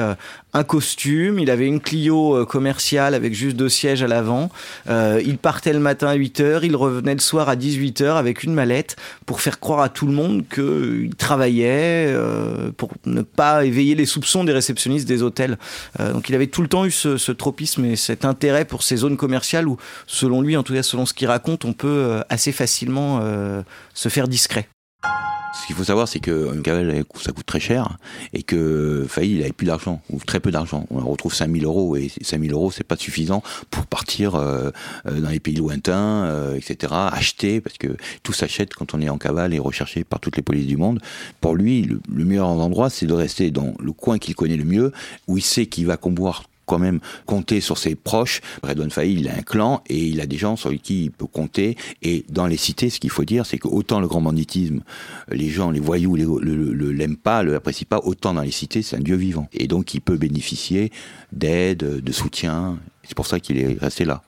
un 0.56 0.64
costume, 0.64 1.38
il 1.38 1.50
avait 1.50 1.66
une 1.66 1.80
Clio 1.80 2.34
euh, 2.34 2.44
commerciale 2.46 3.14
avec 3.14 3.34
juste 3.34 3.56
deux 3.56 3.68
sièges 3.68 4.02
à 4.02 4.06
l'avant. 4.06 4.50
Euh, 4.88 5.20
il 5.24 5.36
partait 5.36 5.74
le 5.74 5.80
matin 5.80 6.08
à 6.08 6.16
8h, 6.16 6.60
il 6.62 6.74
revenait 6.76 7.14
le 7.14 7.20
soir 7.20 7.48
à 7.48 7.56
18h 7.56 8.16
avec 8.16 8.42
une 8.42 8.54
mallette 8.54 8.96
pour 9.26 9.42
faire 9.42 9.60
croire 9.60 9.80
à 9.80 9.88
tout 9.90 10.06
le 10.06 10.12
monde 10.12 10.44
qu'il 10.48 11.14
travaillait, 11.16 12.06
euh, 12.08 12.70
pour 12.76 12.90
ne 13.04 13.20
pas 13.20 13.64
éveiller 13.66 13.94
les 13.94 14.06
soupçons 14.06 14.44
des 14.44 14.52
réceptionnistes 14.52 15.06
des 15.06 15.22
hôtels. 15.22 15.58
Euh, 16.00 16.14
donc 16.14 16.28
il 16.30 16.34
avait 16.34 16.46
tout 16.46 16.62
le 16.62 16.68
temps 16.68 16.86
eu 16.86 16.90
ce, 16.90 17.18
ce 17.18 17.32
tropisme 17.32 17.84
et 17.84 17.96
cet 17.96 18.24
intérêt 18.24 18.64
pour 18.64 18.82
ces 18.82 18.96
zones 18.96 19.18
commerciales 19.18 19.68
où, 19.68 19.76
selon 20.06 20.40
lui, 20.40 20.56
en 20.56 20.62
tout 20.62 20.72
cas 20.72 20.82
selon 20.82 21.04
ce 21.04 21.12
qu'il 21.12 21.28
raconte, 21.28 21.66
on 21.66 21.74
peut 21.74 21.88
euh, 21.88 22.22
assez 22.30 22.52
facilement 22.52 23.20
euh, 23.22 23.62
se 23.92 24.08
faire 24.08 24.26
discret. 24.26 24.68
Ce 25.60 25.66
qu'il 25.66 25.74
faut 25.74 25.84
savoir, 25.84 26.06
c'est 26.06 26.20
qu'une 26.20 26.62
cavale, 26.62 27.04
ça 27.20 27.32
coûte 27.32 27.46
très 27.46 27.60
cher 27.60 27.96
et 28.32 28.42
que 28.42 29.06
Faïd, 29.08 29.32
il 29.32 29.42
avait 29.42 29.52
plus 29.52 29.66
d'argent, 29.66 30.02
ou 30.10 30.18
très 30.18 30.38
peu 30.38 30.50
d'argent. 30.50 30.86
On 30.90 31.00
retrouve 31.00 31.34
5000 31.34 31.64
euros 31.64 31.96
et 31.96 32.10
5000 32.20 32.52
euros, 32.52 32.70
c'est 32.70 32.84
pas 32.84 32.96
suffisant 32.96 33.42
pour 33.70 33.86
partir 33.86 34.34
euh, 34.34 34.70
euh, 35.06 35.20
dans 35.20 35.30
les 35.30 35.40
pays 35.40 35.56
lointains, 35.56 36.24
euh, 36.26 36.56
etc., 36.56 36.92
acheter, 37.10 37.60
parce 37.60 37.78
que 37.78 37.96
tout 38.22 38.32
s'achète 38.32 38.74
quand 38.74 38.94
on 38.94 39.00
est 39.00 39.08
en 39.08 39.18
cavale 39.18 39.54
et 39.54 39.58
recherché 39.58 40.04
par 40.04 40.20
toutes 40.20 40.36
les 40.36 40.42
polices 40.42 40.66
du 40.66 40.76
monde. 40.76 41.00
Pour 41.40 41.54
lui, 41.54 41.82
le, 41.82 42.00
le 42.14 42.24
meilleur 42.24 42.48
endroit, 42.48 42.90
c'est 42.90 43.06
de 43.06 43.14
rester 43.14 43.50
dans 43.50 43.74
le 43.80 43.92
coin 43.92 44.18
qu'il 44.18 44.34
connaît 44.34 44.56
le 44.56 44.64
mieux, 44.64 44.92
où 45.26 45.38
il 45.38 45.42
sait 45.42 45.66
qu'il 45.66 45.86
va 45.86 45.96
pouvoir 45.96 46.44
quand 46.66 46.78
même 46.78 47.00
compter 47.24 47.60
sur 47.60 47.78
ses 47.78 47.94
proches. 47.94 48.40
Redouane 48.62 48.90
Faïd, 48.90 49.20
il 49.20 49.28
a 49.28 49.34
un 49.36 49.42
clan 49.42 49.82
et 49.88 50.04
il 50.06 50.20
a 50.20 50.26
des 50.26 50.36
gens 50.36 50.56
sur 50.56 50.70
qui 50.82 51.04
il 51.04 51.10
peut 51.10 51.26
compter. 51.26 51.76
Et 52.02 52.24
dans 52.28 52.46
les 52.46 52.56
cités, 52.56 52.90
ce 52.90 53.00
qu'il 53.00 53.10
faut 53.10 53.24
dire, 53.24 53.46
c'est 53.46 53.58
que 53.58 53.68
autant 53.68 54.00
le 54.00 54.08
grand 54.08 54.20
banditisme, 54.20 54.82
les 55.30 55.48
gens, 55.48 55.70
les 55.70 55.80
voyous, 55.80 56.16
les- 56.16 56.24
le, 56.24 56.92
l'aiment 56.92 57.16
pas, 57.16 57.42
le 57.42 57.54
apprécient 57.54 57.86
pas, 57.88 58.00
autant 58.04 58.34
dans 58.34 58.42
les 58.42 58.50
cités, 58.50 58.82
c'est 58.82 58.96
un 58.96 59.00
dieu 59.00 59.16
vivant. 59.16 59.48
Et 59.52 59.66
donc, 59.68 59.94
il 59.94 60.00
peut 60.00 60.16
bénéficier 60.16 60.92
d'aide, 61.32 61.78
de 62.02 62.12
soutien. 62.12 62.78
C'est 63.04 63.14
pour 63.16 63.26
ça 63.26 63.40
qu'il 63.40 63.58
est 63.58 63.78
resté 63.80 64.04
là. 64.04 64.22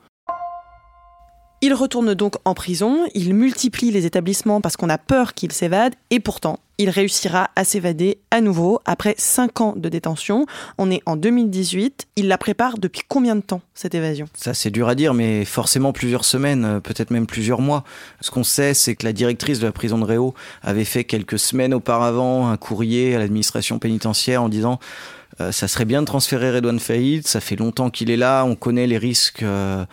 Il 1.61 1.75
retourne 1.75 2.14
donc 2.14 2.37
en 2.44 2.55
prison, 2.55 3.05
il 3.14 3.35
multiplie 3.35 3.90
les 3.90 4.07
établissements 4.07 4.61
parce 4.61 4.77
qu'on 4.77 4.88
a 4.88 4.97
peur 4.97 5.35
qu'il 5.35 5.51
s'évade, 5.51 5.94
et 6.11 6.21
pourtant, 6.21 6.61
il 6.79 6.88
réussira 6.88 7.51
à 7.57 7.64
s'évader 7.64 8.18
à 8.31 8.40
nouveau 8.40 8.79
après 8.85 9.16
5 9.18 9.61
ans 9.61 9.75
de 9.77 9.88
détention. 9.88 10.47
On 10.79 10.88
est 10.92 11.03
en 11.05 11.16
2018. 11.16 12.07
Il 12.14 12.29
la 12.29 12.38
prépare 12.38 12.79
depuis 12.79 13.03
combien 13.09 13.35
de 13.35 13.40
temps, 13.40 13.61
cette 13.75 13.97
évasion? 13.97 14.27
Ça, 14.35 14.55
c'est 14.55 14.71
dur 14.71 14.88
à 14.88 14.94
dire, 14.94 15.14
mais 15.14 15.44
forcément 15.44 15.92
plusieurs 15.92 16.25
semaines, 16.25 16.64
euh, 16.64 16.81
peut-être 16.81 17.11
même 17.11 17.27
plusieurs 17.27 17.61
mois. 17.61 17.83
Ce 18.21 18.31
qu'on 18.31 18.44
sait, 18.44 18.73
c'est 18.73 18.94
que 18.94 19.05
la 19.05 19.12
directrice 19.12 19.59
de 19.59 19.66
la 19.66 19.73
prison 19.73 19.99
de 19.99 20.05
Réau 20.05 20.35
avait 20.62 20.85
fait 20.85 21.03
quelques 21.03 21.40
semaines 21.40 21.75
auparavant 21.75 22.49
un 22.49 22.57
courrier 22.57 23.16
à 23.16 23.18
l'administration 23.18 23.81
pénitentiaire 23.81 24.44
en 24.44 24.49
disant 24.49 24.79
euh, 25.40 25.53
ça 25.53 25.68
serait 25.68 25.85
bien 25.85 26.01
de 26.01 26.07
transférer 26.07 26.51
Redouane 26.51 26.81
Faïd, 26.81 27.27
ça 27.27 27.40
fait 27.40 27.57
longtemps 27.57 27.90
qu'il 27.90 28.11
est 28.11 28.16
là, 28.16 28.44
on 28.44 28.57
connaît 28.57 28.87
les 28.87 28.99
risques, 28.99 29.42
euh, 29.42 29.85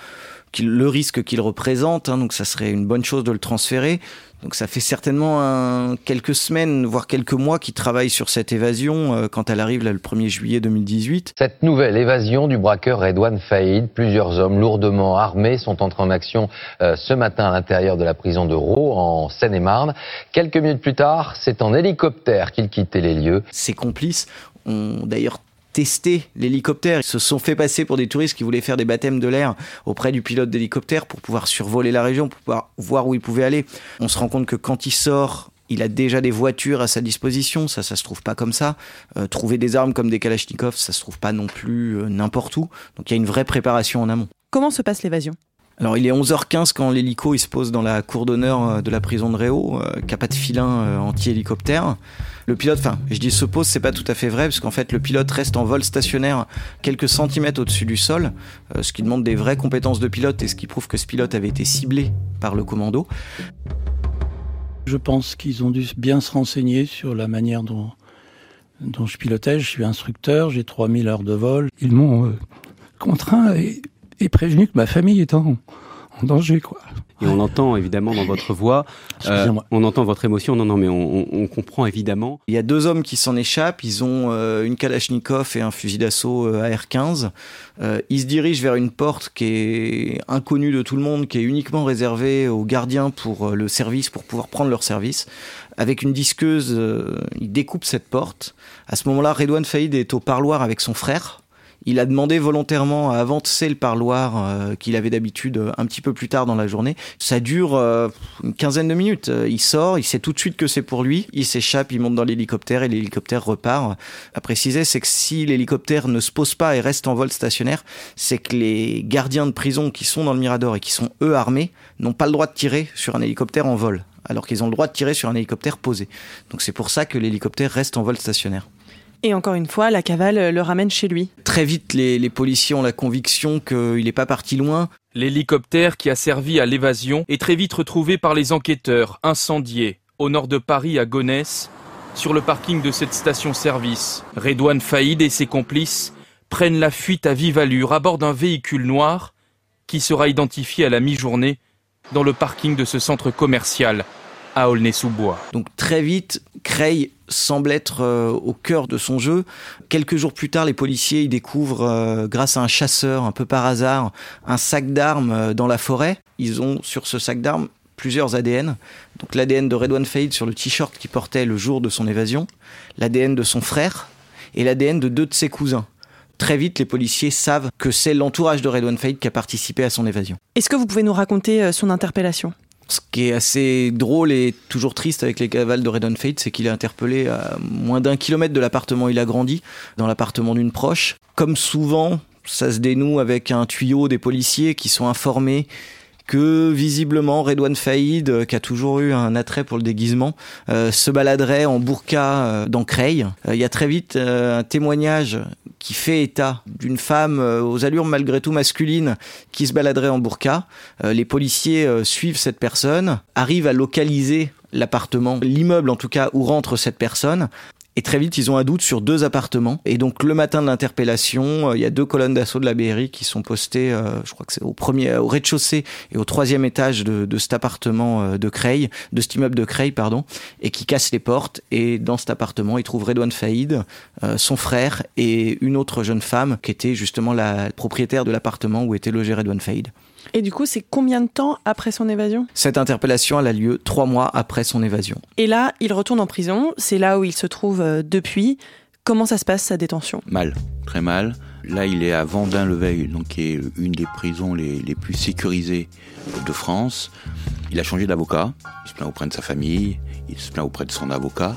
le 0.60 0.88
risque 0.88 1.24
qu'il 1.24 1.42
représente, 1.42 2.10
hein, 2.10 2.18
donc 2.18 2.34
ça 2.34 2.46
serait 2.46 2.72
une 2.72 2.86
bonne 2.86 3.04
chose 3.06 3.24
de 3.24 3.32
le 3.32 3.40
transférer. 3.40 4.00
Donc 4.44 4.54
ça 4.54 4.68
fait 4.68 4.80
certainement 4.82 5.42
un- 5.42 5.96
quelques 5.96 6.36
semaines, 6.36 6.86
voire 6.86 7.08
quelques 7.08 7.34
mois 7.34 7.58
qu'il 7.58 7.74
travaille 7.74 8.10
sur 8.12 8.30
cette 8.30 8.52
évasion 8.52 9.14
euh, 9.16 9.28
quand 9.28 9.50
elle 9.50 9.60
arrive 9.60 9.84
là, 9.84 9.92
le 9.92 9.98
1er 9.98 10.28
juillet 10.28 10.60
2018. 10.60 11.34
Cette 11.38 11.64
nouvelle 11.64 11.98
évasion 11.98 12.48
du 12.48 12.58
braqueur 12.58 13.00
Redouane 13.00 13.40
Faïd, 13.40 13.88
plusieurs 13.90 14.38
hommes 14.38 14.60
lourdement 14.60 15.18
armés 15.18 15.58
sont 15.58 15.82
entrés 15.82 16.04
en 16.04 16.12
action 16.12 16.50
euh, 16.82 16.96
ce 16.96 17.14
matin 17.14 17.46
à 17.46 17.52
l'intérieur 17.52 17.98
de 17.98 18.04
la 18.04 18.14
prison 18.14 18.46
de 18.46 18.54
Raux, 18.54 18.94
en 18.94 19.30
Seine-et-Marne. 19.30 19.96
Quelques 20.32 20.58
minutes 20.58 20.82
plus 20.82 20.96
tard, 20.96 21.36
c'est 21.40 21.62
en 21.64 21.74
hélicoptère 21.74 22.52
qu'il 22.52 22.70
quittait 22.70 23.02
les 23.02 23.16
lieux. 23.16 23.42
Ses 23.52 23.74
complices 23.74 24.28
ont 24.68 25.00
d'ailleurs 25.06 25.40
testé 25.76 26.24
l'hélicoptère. 26.38 27.02
Ils 27.02 27.04
se 27.04 27.20
sont 27.20 27.38
fait 27.38 27.54
passer 27.54 27.84
pour 27.84 27.98
des 27.98 28.08
touristes 28.08 28.38
qui 28.38 28.46
voulaient 28.46 28.62
faire 28.62 28.78
des 28.78 28.86
baptêmes 28.86 29.20
de 29.20 29.28
l'air 29.28 29.56
auprès 29.86 30.14
du 30.14 30.22
pilote 30.22 30.50
d'hélicoptère 30.50 31.06
pour 31.06 31.20
pouvoir 31.20 31.48
survoler 31.48 31.92
la 31.92 32.02
région, 32.02 32.30
pour 32.30 32.40
pouvoir 32.40 32.70
voir 32.78 33.08
où 33.08 33.14
il 33.14 33.20
pouvait 33.20 33.44
aller. 33.44 33.66
On 34.00 34.08
se 34.08 34.18
rend 34.18 34.30
compte 34.30 34.46
que 34.46 34.56
quand 34.56 34.86
il 34.86 34.92
sort, 34.92 35.52
il 35.68 35.82
a 35.82 35.90
déjà 35.90 36.22
des 36.22 36.32
voitures 36.32 36.80
à 36.80 36.88
sa 36.88 37.02
disposition, 37.02 37.68
ça, 37.68 37.84
ça 37.84 37.98
se 37.98 38.06
trouve 38.06 38.24
pas 38.24 38.36
comme 38.36 38.54
ça. 38.54 38.78
Euh, 39.18 39.28
trouver 39.28 39.58
des 39.58 39.76
armes 39.76 39.94
comme 39.94 40.10
des 40.10 40.20
Kalachnikov, 40.20 40.78
ça 40.78 40.94
se 40.94 41.02
trouve 41.02 41.20
pas 41.20 41.34
non 41.34 41.48
plus 41.48 41.98
euh, 41.98 42.08
n'importe 42.08 42.56
où. 42.56 42.70
Donc 42.96 43.10
il 43.10 43.14
y 43.14 43.16
a 43.16 43.18
une 43.18 43.26
vraie 43.26 43.44
préparation 43.44 44.02
en 44.02 44.08
amont. 44.08 44.30
Comment 44.52 44.72
se 44.72 44.82
passe 44.82 45.04
l'évasion? 45.04 45.34
Alors 45.78 45.98
il 45.98 46.08
est 46.08 46.12
11h15 46.12 46.72
quand 46.74 46.90
l'hélico 46.90 47.34
il 47.34 47.40
se 47.40 47.50
pose 47.50 47.74
dans 47.74 47.82
la 47.82 48.02
cour 48.02 48.26
d'honneur 48.26 48.64
euh, 48.64 48.82
de 48.82 48.90
la 48.90 49.02
prison 49.02 49.30
de 49.30 49.36
Réau, 49.36 49.82
euh, 49.82 50.00
qui 50.08 50.14
a 50.14 50.18
pas 50.18 50.30
de 50.30 50.34
filin 50.34 51.00
anti-hélicoptère. 51.00 51.98
Le 52.48 52.56
pilote, 52.56 52.80
enfin 52.80 53.00
je 53.10 53.18
dis 53.20 53.32
se 53.32 53.46
pose, 53.46 53.68
c'est 53.68 53.80
pas 53.80 53.92
tout 53.92 54.04
à 54.08 54.14
fait 54.14 54.30
vrai, 54.30 54.44
parce 54.44 54.60
qu'en 54.60 54.72
fait 54.72 54.92
le 54.92 55.00
pilote 55.00 55.30
reste 55.32 55.58
en 55.58 55.66
vol 55.66 55.84
stationnaire 55.84 56.46
quelques 56.82 57.10
centimètres 57.10 57.62
au-dessus 57.62 57.86
du 57.86 57.98
sol, 57.98 58.34
euh, 58.76 58.84
ce 58.84 58.94
qui 58.94 59.02
demande 59.02 59.24
des 59.24 59.36
vraies 59.36 59.58
compétences 59.58 60.00
de 60.00 60.08
pilote 60.08 60.42
et 60.44 60.48
ce 60.48 60.56
qui 60.56 60.68
prouve 60.68 60.88
que 60.88 60.98
ce 60.98 61.08
pilote 61.08 61.34
avait 61.34 61.48
été 61.48 61.66
ciblé 61.66 62.12
par 62.40 62.54
le 62.56 62.64
commando. 62.64 63.08
Je 64.86 64.98
pense 64.98 65.36
qu'ils 65.36 65.64
ont 65.64 65.72
dû 65.72 65.88
bien 65.98 66.22
se 66.22 66.32
renseigner 66.32 66.86
sur 66.86 67.16
la 67.16 67.28
manière 67.28 67.64
dont, 67.64 67.92
je 68.80 69.18
pilotais. 69.18 69.60
Je 69.60 69.68
suis 69.68 69.84
instructeur, 69.84 70.52
j'ai 70.52 70.64
3000 70.64 71.08
heures 71.08 71.24
de 71.24 71.34
vol. 71.34 71.70
Ils 71.82 71.92
m'ont 71.92 72.28
euh, 72.28 72.40
contraint 73.00 73.56
et, 73.56 74.30
prévenu 74.30 74.68
que 74.68 74.74
ma 74.76 74.86
famille 74.86 75.22
est 75.22 75.34
en, 75.34 75.58
en 76.22 76.26
danger, 76.26 76.62
quoi. 76.62 76.80
Et 77.22 77.28
on 77.28 77.40
entend 77.40 77.76
évidemment 77.78 78.14
dans 78.14 78.26
votre 78.26 78.54
voix, 78.54 78.86
euh, 79.26 79.46
on 79.72 79.84
entend 79.86 80.04
votre 80.04 80.26
émotion. 80.26 80.56
Non, 80.56 80.66
non, 80.66 80.76
mais 80.76 80.90
on, 80.90 81.20
on- 81.20 81.28
on 81.44 81.48
comprend 81.48 81.86
évidemment. 81.86 82.42
Il 82.48 82.54
y 82.54 82.58
a 82.58 82.62
deux 82.62 82.88
hommes 82.88 83.04
qui 83.04 83.16
s'en 83.16 83.36
échappent. 83.38 83.84
Ils 83.84 84.04
ont 84.04 84.32
euh, 84.32 84.64
une 84.66 84.76
Kalachnikov 84.76 85.54
et 85.56 85.62
un 85.62 85.72
fusil 85.72 85.98
d'assaut 85.98 86.48
euh, 86.48 86.64
AR-15. 86.70 87.30
Euh, 87.82 88.00
ils 88.10 88.22
se 88.22 88.26
dirigent 88.26 88.62
vers 88.62 88.76
une 88.76 88.92
porte 88.92 89.32
qui 89.34 89.46
est 89.46 90.22
inconnue 90.28 90.72
de 90.72 90.82
tout 90.82 90.96
le 90.98 91.02
monde, 91.02 91.28
qui 91.28 91.38
est 91.38 91.44
uniquement 91.44 91.86
réservée 91.86 92.48
aux 92.50 92.66
gardiens 92.66 93.10
pour 93.12 93.48
euh, 93.50 93.56
le 93.56 93.68
service, 93.70 94.10
pour 94.10 94.24
pouvoir 94.24 94.48
prendre 94.50 94.70
leur 94.70 94.84
service. 94.84 95.26
Avec 95.78 96.02
une 96.04 96.14
disqueuse, 96.14 96.74
euh, 96.78 97.18
ils 97.40 97.52
découpent 97.52 97.84
cette 97.86 98.08
porte. 98.10 98.56
À 98.88 98.96
ce 98.96 99.08
moment-là, 99.10 99.34
Redouane 99.34 99.66
Faïd 99.66 99.94
est 99.96 100.14
au 100.14 100.20
parloir 100.20 100.62
avec 100.62 100.82
son 100.82 100.94
frère. 100.94 101.42
Il 101.86 102.00
a 102.00 102.06
demandé 102.06 102.40
volontairement 102.40 103.12
à 103.12 103.18
avancer 103.18 103.70
le 103.70 103.76
parloir 103.76 104.34
euh, 104.38 104.76
qu'il 104.76 104.96
avait 104.96 105.10
d'habitude 105.10 105.58
euh, 105.58 105.72
un 105.78 105.86
petit 105.86 106.02
peu 106.02 106.14
plus 106.14 106.30
tard 106.30 106.46
dans 106.46 106.56
la 106.56 106.68
journée. 106.68 106.96
Ça 107.20 107.40
dure 107.40 107.76
euh, 107.76 108.10
une 108.44 108.54
quinzaine 108.54 108.88
de 108.88 108.94
minutes. 108.94 109.32
Il 109.48 109.60
sort, 109.60 110.00
il 110.00 110.04
sait 110.04 110.20
tout 110.20 110.34
de 110.34 110.40
suite 110.40 110.58
que 110.58 110.68
c'est 110.68 110.82
pour 110.82 111.04
lui. 111.04 111.28
Il 111.34 111.46
s'échappe, 111.46 111.92
il 111.92 112.00
monte 112.00 112.16
dans 112.16 112.24
l'hélicoptère 112.24 112.84
et 112.84 112.88
l'hélicoptère 112.88 113.46
repart. 113.46 114.00
À 114.34 114.42
préciser, 114.42 114.84
c'est 114.84 115.00
que 115.00 115.08
si 115.08 115.46
l'hélicoptère 115.46 116.08
ne 116.08 116.20
se 116.20 116.32
pose 116.32 116.56
pas 116.56 116.76
et 116.76 116.82
reste 116.82 117.08
en 117.08 117.14
vol 117.14 117.32
stationnaire, 117.32 117.84
c'est 118.16 118.40
que 118.40 118.56
les 118.56 119.04
gardiens 119.04 119.46
de 119.46 119.52
prison 119.52 119.92
qui 119.92 120.06
sont 120.06 120.24
dans 120.24 120.34
le 120.34 120.40
Mirador 120.40 120.76
et 120.76 120.80
qui 120.80 120.92
sont 120.92 121.10
eux 121.22 121.36
armés 121.36 121.72
n'ont 122.00 122.14
pas 122.14 122.26
le 122.26 122.32
droit 122.32 122.48
de 122.48 122.54
tirer 122.54 122.90
sur 122.96 123.16
un 123.16 123.22
hélicoptère 123.22 123.68
en 123.68 123.76
vol 123.76 124.06
alors 124.28 124.48
qu'ils 124.48 124.64
ont 124.64 124.68
le 124.68 124.72
droit 124.72 124.88
de 124.88 124.92
tirer 124.92 125.14
sur 125.14 125.30
un 125.30 125.36
hélicoptère 125.36 125.78
posé. 125.78 126.10
Donc 126.50 126.64
c'est 126.64 126.72
pour 126.72 126.90
ça 126.90 127.06
que 127.06 127.20
l'hélicoptère 127.20 127.72
reste 127.72 127.96
en 127.96 128.02
vol 128.02 128.18
stationnaire. 128.18 128.68
Et 129.24 129.34
encore 129.34 129.54
une 129.56 129.66
fois, 129.66 129.92
la 129.92 130.02
cavale 130.02 130.54
le 130.54 130.62
ramène 130.62 130.92
chez 130.92 131.08
lui. 131.08 131.30
Très 131.44 131.66
vite, 131.66 131.94
les, 131.94 132.30
policiers 132.30 132.76
ont 132.76 132.82
la 132.82 132.92
conviction 132.92 133.60
qu'il 133.60 134.04
n'est 134.04 134.12
pas 134.12 134.26
parti 134.26 134.56
loin. 134.56 134.90
L'hélicoptère 135.14 135.98
qui 135.98 136.10
a 136.10 136.16
servi 136.16 136.60
à 136.60 136.66
l'évasion 136.66 137.26
est 137.28 137.40
très 137.40 137.56
vite 137.56 137.74
retrouvé 137.74 138.18
par 138.18 138.34
les 138.34 138.52
enquêteurs, 138.52 139.20
incendié, 139.24 140.00
au 140.20 140.30
nord 140.30 140.48
de 140.48 140.58
Paris, 140.58 141.00
à 141.00 141.06
Gonesse, 141.06 141.70
sur 142.16 142.34
le 142.34 142.42
parking 142.42 142.82
de 142.82 142.92
cette 142.92 143.14
station-service. 143.14 144.24
Redouane 144.36 144.82
Faïd 144.82 145.22
et 145.22 145.30
ses 145.30 145.48
complices 145.48 146.14
prennent 146.50 146.80
la 146.80 146.92
fuite 146.92 147.26
à 147.26 147.34
vive 147.34 147.58
allure 147.58 147.94
à 147.94 148.00
bord 148.00 148.18
d'un 148.18 148.34
véhicule 148.34 148.86
noir 148.86 149.34
qui 149.88 150.00
sera 150.00 150.28
identifié 150.28 150.86
à 150.86 150.90
la 150.90 151.00
mi-journée 151.00 151.60
dans 152.12 152.24
le 152.24 152.34
parking 152.34 152.76
de 152.76 152.86
ce 152.86 153.00
centre 153.00 153.32
commercial 153.32 154.06
à 154.56 154.70
Aulnay-sous-Bois. 154.70 155.40
Donc 155.54 155.68
très 155.76 156.02
vite, 156.02 156.42
Creil 156.64 157.12
semble 157.28 157.72
être 157.72 158.02
euh, 158.02 158.32
au 158.32 158.54
cœur 158.54 158.88
de 158.88 158.98
son 158.98 159.20
jeu. 159.20 159.46
Quelques 159.90 160.16
jours 160.16 160.34
plus 160.34 160.50
tard, 160.50 160.66
les 160.66 160.74
policiers 160.74 161.24
y 161.24 161.28
découvrent, 161.28 161.84
euh, 161.84 162.28
grâce 162.28 162.58
à 162.58 162.62
un 162.62 162.68
chasseur, 162.68 163.24
un 163.24 163.32
peu 163.32 163.46
par 163.46 163.66
hasard, 163.66 164.12
un 164.48 164.58
sac 164.58 164.94
d'armes 164.94 165.32
euh, 165.32 165.54
dans 165.54 165.68
la 165.68 165.78
forêt. 165.78 166.18
Ils 166.38 166.62
ont 166.62 166.82
sur 166.84 167.08
ce 167.08 167.20
sac 167.20 167.42
d'armes 167.42 167.68
plusieurs 167.98 168.36
ADN. 168.36 168.76
Donc 169.20 169.36
l'ADN 169.36 169.70
de 169.70 169.76
Redouane 169.76 170.06
Faïd 170.06 170.34
sur 170.34 170.46
le 170.46 170.54
t-shirt 170.54 170.98
qu'il 170.98 171.10
portait 171.10 171.46
le 171.46 171.58
jour 171.58 171.82
de 171.82 171.90
son 171.90 172.08
évasion, 172.08 172.48
l'ADN 172.98 173.36
de 173.36 173.44
son 173.44 173.62
frère 173.62 174.08
et 174.54 174.64
l'ADN 174.64 175.00
de 175.00 175.10
deux 175.10 175.26
de 175.26 175.34
ses 175.34 175.50
cousins. 175.50 175.86
Très 176.38 176.58
vite, 176.58 176.80
les 176.80 176.86
policiers 176.86 177.32
savent 177.32 177.70
que 177.78 177.92
c'est 177.92 178.14
l'entourage 178.14 178.62
de 178.62 178.68
Redouane 178.68 178.98
Faïd 178.98 179.20
qui 179.20 179.28
a 179.28 179.32
participé 179.32 179.86
à 179.86 179.90
son 179.90 180.06
évasion. 180.06 180.36
Est-ce 180.56 180.70
que 180.70 180.76
vous 180.76 180.86
pouvez 180.86 181.04
nous 181.04 181.14
raconter 181.14 181.72
son 181.72 181.90
interpellation? 181.90 182.54
Ce 182.88 183.00
qui 183.12 183.30
est 183.30 183.34
assez 183.34 183.92
drôle 183.92 184.32
et 184.32 184.54
toujours 184.70 184.94
triste 184.94 185.24
avec 185.24 185.40
les 185.40 185.50
cavales 185.50 185.84
de 185.84 185.90
Redon 185.90 186.16
Fate, 186.16 186.40
c'est 186.40 186.52
qu'il 186.52 186.68
est 186.68 186.70
interpellé 186.70 187.28
à 187.28 187.58
moins 187.60 188.02
d'un 188.02 188.18
kilomètre 188.18 188.54
de 188.54 188.60
l'appartement 188.60 189.06
où 189.06 189.10
il 189.10 189.20
a 189.20 189.26
grandi, 189.26 189.62
dans 189.98 190.08
l'appartement 190.08 190.56
d'une 190.56 190.72
proche. 190.72 191.16
Comme 191.36 191.56
souvent, 191.56 192.20
ça 192.46 192.72
se 192.72 192.80
dénoue 192.80 193.20
avec 193.20 193.52
un 193.52 193.66
tuyau 193.66 194.08
des 194.08 194.18
policiers 194.18 194.76
qui 194.76 194.90
sont 194.90 195.08
informés 195.08 195.68
que 196.28 196.72
visiblement 196.72 197.44
Redouane 197.44 197.76
Faïd, 197.76 198.30
euh, 198.30 198.46
qui 198.46 198.56
a 198.56 198.60
toujours 198.60 199.00
eu 199.00 199.14
un 199.14 199.36
attrait 199.36 199.64
pour 199.64 199.78
le 199.78 199.84
déguisement, 199.84 200.36
euh, 200.70 200.92
se 200.92 201.12
baladerait 201.12 201.66
en 201.66 201.80
burqa 201.80 202.24
euh, 202.24 202.66
dans 202.68 202.84
Creil. 202.84 203.28
Il 203.48 203.56
y 203.56 203.64
a 203.64 203.70
très 203.70 203.88
vite 203.88 204.16
un 204.16 204.64
témoignage 204.64 205.40
qui 205.80 205.94
fait 205.94 206.24
état 206.24 206.64
d'une 206.66 206.98
femme 206.98 207.40
aux 207.40 207.86
allures 207.86 208.06
malgré 208.06 208.42
tout 208.42 208.52
masculines 208.52 209.18
qui 209.52 209.68
se 209.68 209.74
baladerait 209.74 210.10
en 210.10 210.20
burqa. 210.20 210.66
les 211.04 211.26
policiers 211.26 211.88
suivent 212.04 212.38
cette 212.38 212.60
personne, 212.60 213.20
arrivent 213.36 213.68
à 213.68 213.74
localiser 213.74 214.52
l'appartement, 214.74 215.40
l'immeuble 215.42 215.90
en 215.90 215.96
tout 215.96 216.10
cas 216.10 216.30
où 216.34 216.44
rentre 216.44 216.76
cette 216.76 216.98
personne. 216.98 217.50
Et 217.98 218.02
très 218.02 218.20
vite, 218.20 218.38
ils 218.38 218.52
ont 218.52 218.58
un 218.58 218.66
doute 218.66 218.82
sur 218.82 219.00
deux 219.00 219.24
appartements. 219.24 219.80
Et 219.86 219.98
donc, 219.98 220.22
le 220.24 220.34
matin 220.34 220.62
de 220.62 220.68
l'interpellation, 220.68 221.70
euh, 221.70 221.78
il 221.78 221.82
y 221.82 221.86
a 221.86 221.90
deux 221.90 222.06
colonnes 222.06 222.34
d'assaut 222.34 222.60
de 222.60 222.66
la 222.66 222.74
BRI 222.74 223.10
qui 223.10 223.24
sont 223.24 223.42
postées, 223.42 223.94
euh, 223.94 224.22
je 224.26 224.34
crois 224.34 224.46
que 224.46 224.52
c'est 224.52 224.64
au 224.64 224.74
premier, 224.74 225.16
au 225.16 225.28
rez-de-chaussée 225.28 225.86
et 226.12 226.18
au 226.18 226.26
troisième 226.26 226.66
étage 226.66 227.06
de, 227.06 227.26
de 227.26 227.38
cet 227.38 227.54
appartement 227.54 228.24
euh, 228.24 228.38
de 228.38 228.50
Creil, 228.50 228.90
de 229.14 229.22
cet 229.22 229.36
immeuble 229.36 229.56
de 229.56 229.64
Creil, 229.64 229.94
pardon, 229.94 230.26
et 230.62 230.72
qui 230.72 230.86
cassent 230.86 231.14
les 231.14 231.20
portes. 231.20 231.62
Et 231.72 231.98
dans 231.98 232.18
cet 232.18 232.30
appartement, 232.30 232.78
ils 232.78 232.84
trouvent 232.84 233.06
Redouane 233.06 233.32
Faïd, 233.32 233.84
son 234.38 234.56
frère 234.56 235.04
et 235.18 235.58
une 235.64 235.78
autre 235.78 236.04
jeune 236.04 236.22
femme 236.22 236.58
qui 236.62 236.72
était 236.72 236.96
justement 236.96 237.34
la 237.34 237.70
propriétaire 237.72 238.26
de 238.26 238.32
l'appartement 238.32 238.84
où 238.84 238.96
était 238.96 239.12
logé 239.12 239.34
Redouane 239.34 239.60
Faïd. 239.60 239.90
Et 240.34 240.42
du 240.42 240.52
coup, 240.52 240.66
c'est 240.66 240.84
combien 240.90 241.22
de 241.22 241.28
temps 241.28 241.58
après 241.66 241.92
son 241.92 242.10
évasion? 242.10 242.48
Cette 242.54 242.78
interpellation, 242.78 243.40
elle 243.40 243.48
a 243.48 243.54
lieu 243.54 243.78
trois 243.84 244.06
mois 244.06 244.30
après 244.34 244.64
son 244.64 244.84
évasion. 244.84 245.22
Et 245.38 245.48
là, 245.48 245.74
il 245.80 245.94
retourne 245.94 246.20
en 246.20 246.28
prison. 246.28 246.74
C'est 246.78 246.98
là 246.98 247.20
où 247.20 247.24
il 247.24 247.34
se 247.34 247.48
trouve 247.48 247.82
euh, 247.82 248.04
depuis. 248.04 248.58
Comment 249.04 249.28
ça 249.28 249.38
se 249.38 249.46
passe, 249.46 249.62
sa 249.62 249.78
détention? 249.78 250.22
Mal, 250.26 250.56
très 250.88 251.00
mal. 251.00 251.36
Là, 251.64 251.86
il 251.86 252.04
est 252.04 252.12
à 252.12 252.26
Vendin-le-Veil, 252.26 253.08
donc 253.08 253.28
qui 253.28 253.42
est 253.44 253.60
une 253.78 253.92
des 253.92 254.08
prisons 254.16 254.54
les, 254.54 254.96
plus 254.96 255.14
sécurisées 255.14 255.90
de 256.46 256.52
France. 256.52 257.12
Il 257.72 257.80
a 257.80 257.84
changé 257.84 258.08
d'avocat. 258.08 258.54
Il 258.86 258.90
se 258.90 258.94
plaint 258.96 259.10
auprès 259.10 259.28
de 259.28 259.34
sa 259.34 259.42
famille. 259.42 260.00
Il 260.28 260.40
se 260.40 260.52
plaint 260.52 260.66
auprès 260.66 260.86
de 260.86 260.92
son 260.92 261.12
avocat. 261.12 261.56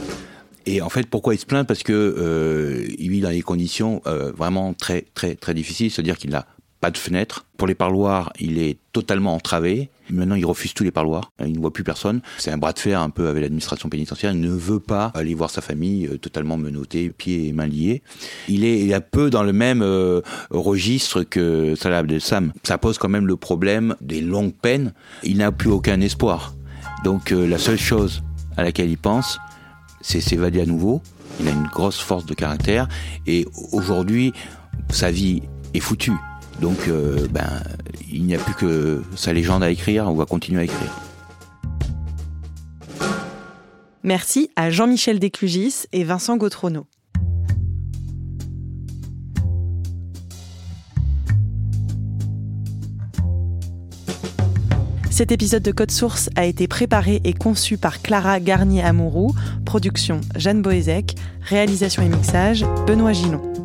Et 0.66 0.83
en 0.83 0.90
fait, 0.90 1.07
pourquoi 1.09 1.35
il 1.35 1.38
se 1.38 1.46
plaint? 1.46 1.66
Parce 1.66 1.83
que 1.83 1.92
euh, 1.92 2.87
il 2.98 3.11
vit 3.11 3.20
dans 3.20 3.31
des 3.31 3.40
conditions 3.40 4.02
euh, 4.07 4.31
vraiment 4.33 4.74
très 4.74 5.07
très 5.14 5.35
très 5.35 5.54
difficiles. 5.54 5.90
C'est-à-dire 5.90 6.18
qu'il 6.18 6.31
n'a 6.31 6.46
pas 6.81 6.91
de 6.91 6.99
fenêtre. 6.99 7.45
Pour 7.57 7.67
les 7.67 7.75
parloirs, 7.75 8.33
il 8.38 8.59
est 8.59 8.79
totalement 8.93 9.35
entravé. 9.35 9.91
Maintenant, 10.11 10.37
il 10.37 10.47
refuse 10.47 10.75
tous 10.75 10.85
les 10.85 10.91
parloirs. 10.91 11.33
Il 11.45 11.53
ne 11.53 11.59
voit 11.59 11.73
plus 11.73 11.85
personne. 11.85 12.21
C'est 12.38 12.51
un 12.51 12.57
bras 12.57 12.73
de 12.73 12.79
fer 12.79 13.01
un 13.01 13.11
peu 13.11 13.29
avec 13.29 13.43
l'administration 13.43 13.88
pénitentiaire. 13.88 14.33
Il 14.33 14.41
ne 14.41 14.51
veut 14.51 14.81
pas 14.81 15.11
aller 15.14 15.35
voir 15.35 15.51
sa 15.51 15.61
famille 15.61 16.07
euh, 16.07 16.19
totalement 16.19 16.57
menottée, 16.57 17.11
pieds 17.11 17.49
et 17.49 17.53
mains 17.53 17.67
liés. 17.67 18.03
Il 18.49 18.64
est 18.64 18.95
un 18.95 19.01
peu 19.01 19.29
dans 19.29 19.43
le 19.43 19.53
même 19.53 19.83
euh, 19.83 20.21
registre 20.51 21.25
que 21.25 21.75
Salah 21.75 21.99
Abdel-Sam. 21.99 22.53
Ça 22.62 22.79
pose 22.79 22.97
quand 22.99 23.09
même 23.09 23.27
le 23.27 23.37
problème 23.37 23.97
des 24.01 24.21
longues 24.21 24.55
peines. 24.55 24.93
Il 25.25 25.38
n'a 25.38 25.53
plus 25.53 25.71
aucun 25.71 26.01
espoir. 26.01 26.55
Donc 27.05 27.33
euh, 27.33 27.47
la 27.47 27.59
seule 27.59 27.79
chose 27.79 28.23
à 28.57 28.62
laquelle 28.62 28.91
il 28.91 28.99
pense, 28.99 29.38
c'est 30.01 30.21
s'évader 30.21 30.61
à 30.61 30.67
nouveau. 30.67 31.03
Il 31.41 31.49
a 31.49 31.53
une 31.53 31.67
grosse 31.67 32.01
force 32.01 32.27
de 32.27 32.35
caractère 32.35 32.88
et 33.27 33.47
aujourd'hui, 33.73 34.33
sa 34.91 35.11
vie 35.11 35.43
est 35.75 35.81
foutue. 35.81 36.12
Donc, 36.61 36.88
euh, 36.88 37.27
ben, 37.31 37.62
il 38.11 38.25
n'y 38.25 38.35
a 38.35 38.38
plus 38.38 38.55
que 38.55 39.03
sa 39.14 39.33
légende 39.33 39.62
à 39.62 39.71
écrire, 39.71 40.07
on 40.09 40.14
va 40.14 40.27
continuer 40.27 40.61
à 40.61 40.64
écrire. 40.64 40.92
Merci 44.03 44.51
à 44.57 44.71
Jean-Michel 44.71 45.18
Desclugis 45.18 45.85
et 45.92 46.05
Vincent 46.05 46.37
Gautrono. 46.37 46.87
Cet 55.18 55.33
épisode 55.33 55.64
de 55.64 55.73
Code 55.73 55.90
Source 55.90 56.31
a 56.37 56.44
été 56.44 56.68
préparé 56.68 57.21
et 57.25 57.33
conçu 57.33 57.77
par 57.77 58.03
Clara 58.03 58.38
Garnier-Amouroux, 58.38 59.35
production 59.64 60.21
Jeanne 60.37 60.62
Boézek, 60.62 61.16
réalisation 61.42 62.05
et 62.05 62.09
mixage 62.09 62.64
Benoît 62.87 63.12
Gillon. 63.12 63.58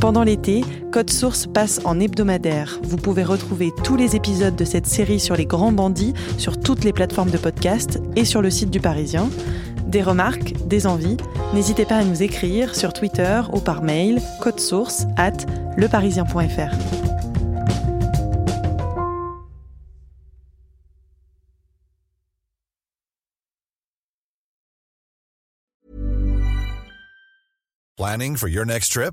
Pendant 0.00 0.22
l'été, 0.22 0.62
Code 0.92 1.10
Source 1.10 1.48
passe 1.48 1.80
en 1.84 1.98
hebdomadaire. 1.98 2.78
Vous 2.84 2.96
pouvez 2.98 3.24
retrouver 3.24 3.72
tous 3.82 3.96
les 3.96 4.14
épisodes 4.14 4.54
de 4.54 4.64
cette 4.64 4.86
série 4.86 5.18
sur 5.18 5.34
les 5.34 5.44
grands 5.44 5.72
bandits 5.72 6.14
sur 6.38 6.60
toutes 6.60 6.84
les 6.84 6.92
plateformes 6.92 7.30
de 7.30 7.36
podcast 7.36 7.98
et 8.14 8.24
sur 8.24 8.40
le 8.40 8.48
site 8.48 8.70
du 8.70 8.78
Parisien. 8.78 9.28
Des 9.88 10.02
remarques, 10.02 10.54
des 10.66 10.86
envies, 10.86 11.16
n'hésitez 11.52 11.84
pas 11.84 11.96
à 11.96 12.04
nous 12.04 12.22
écrire 12.22 12.76
sur 12.76 12.92
Twitter 12.92 13.40
ou 13.52 13.58
par 13.58 13.82
mail 13.82 14.20
source 14.56 15.04
at 15.16 15.32
leparisien.fr. 15.76 16.74
Planning 27.96 28.36
for 28.36 28.48
your 28.48 28.64
next 28.64 28.92
trip? 28.92 29.12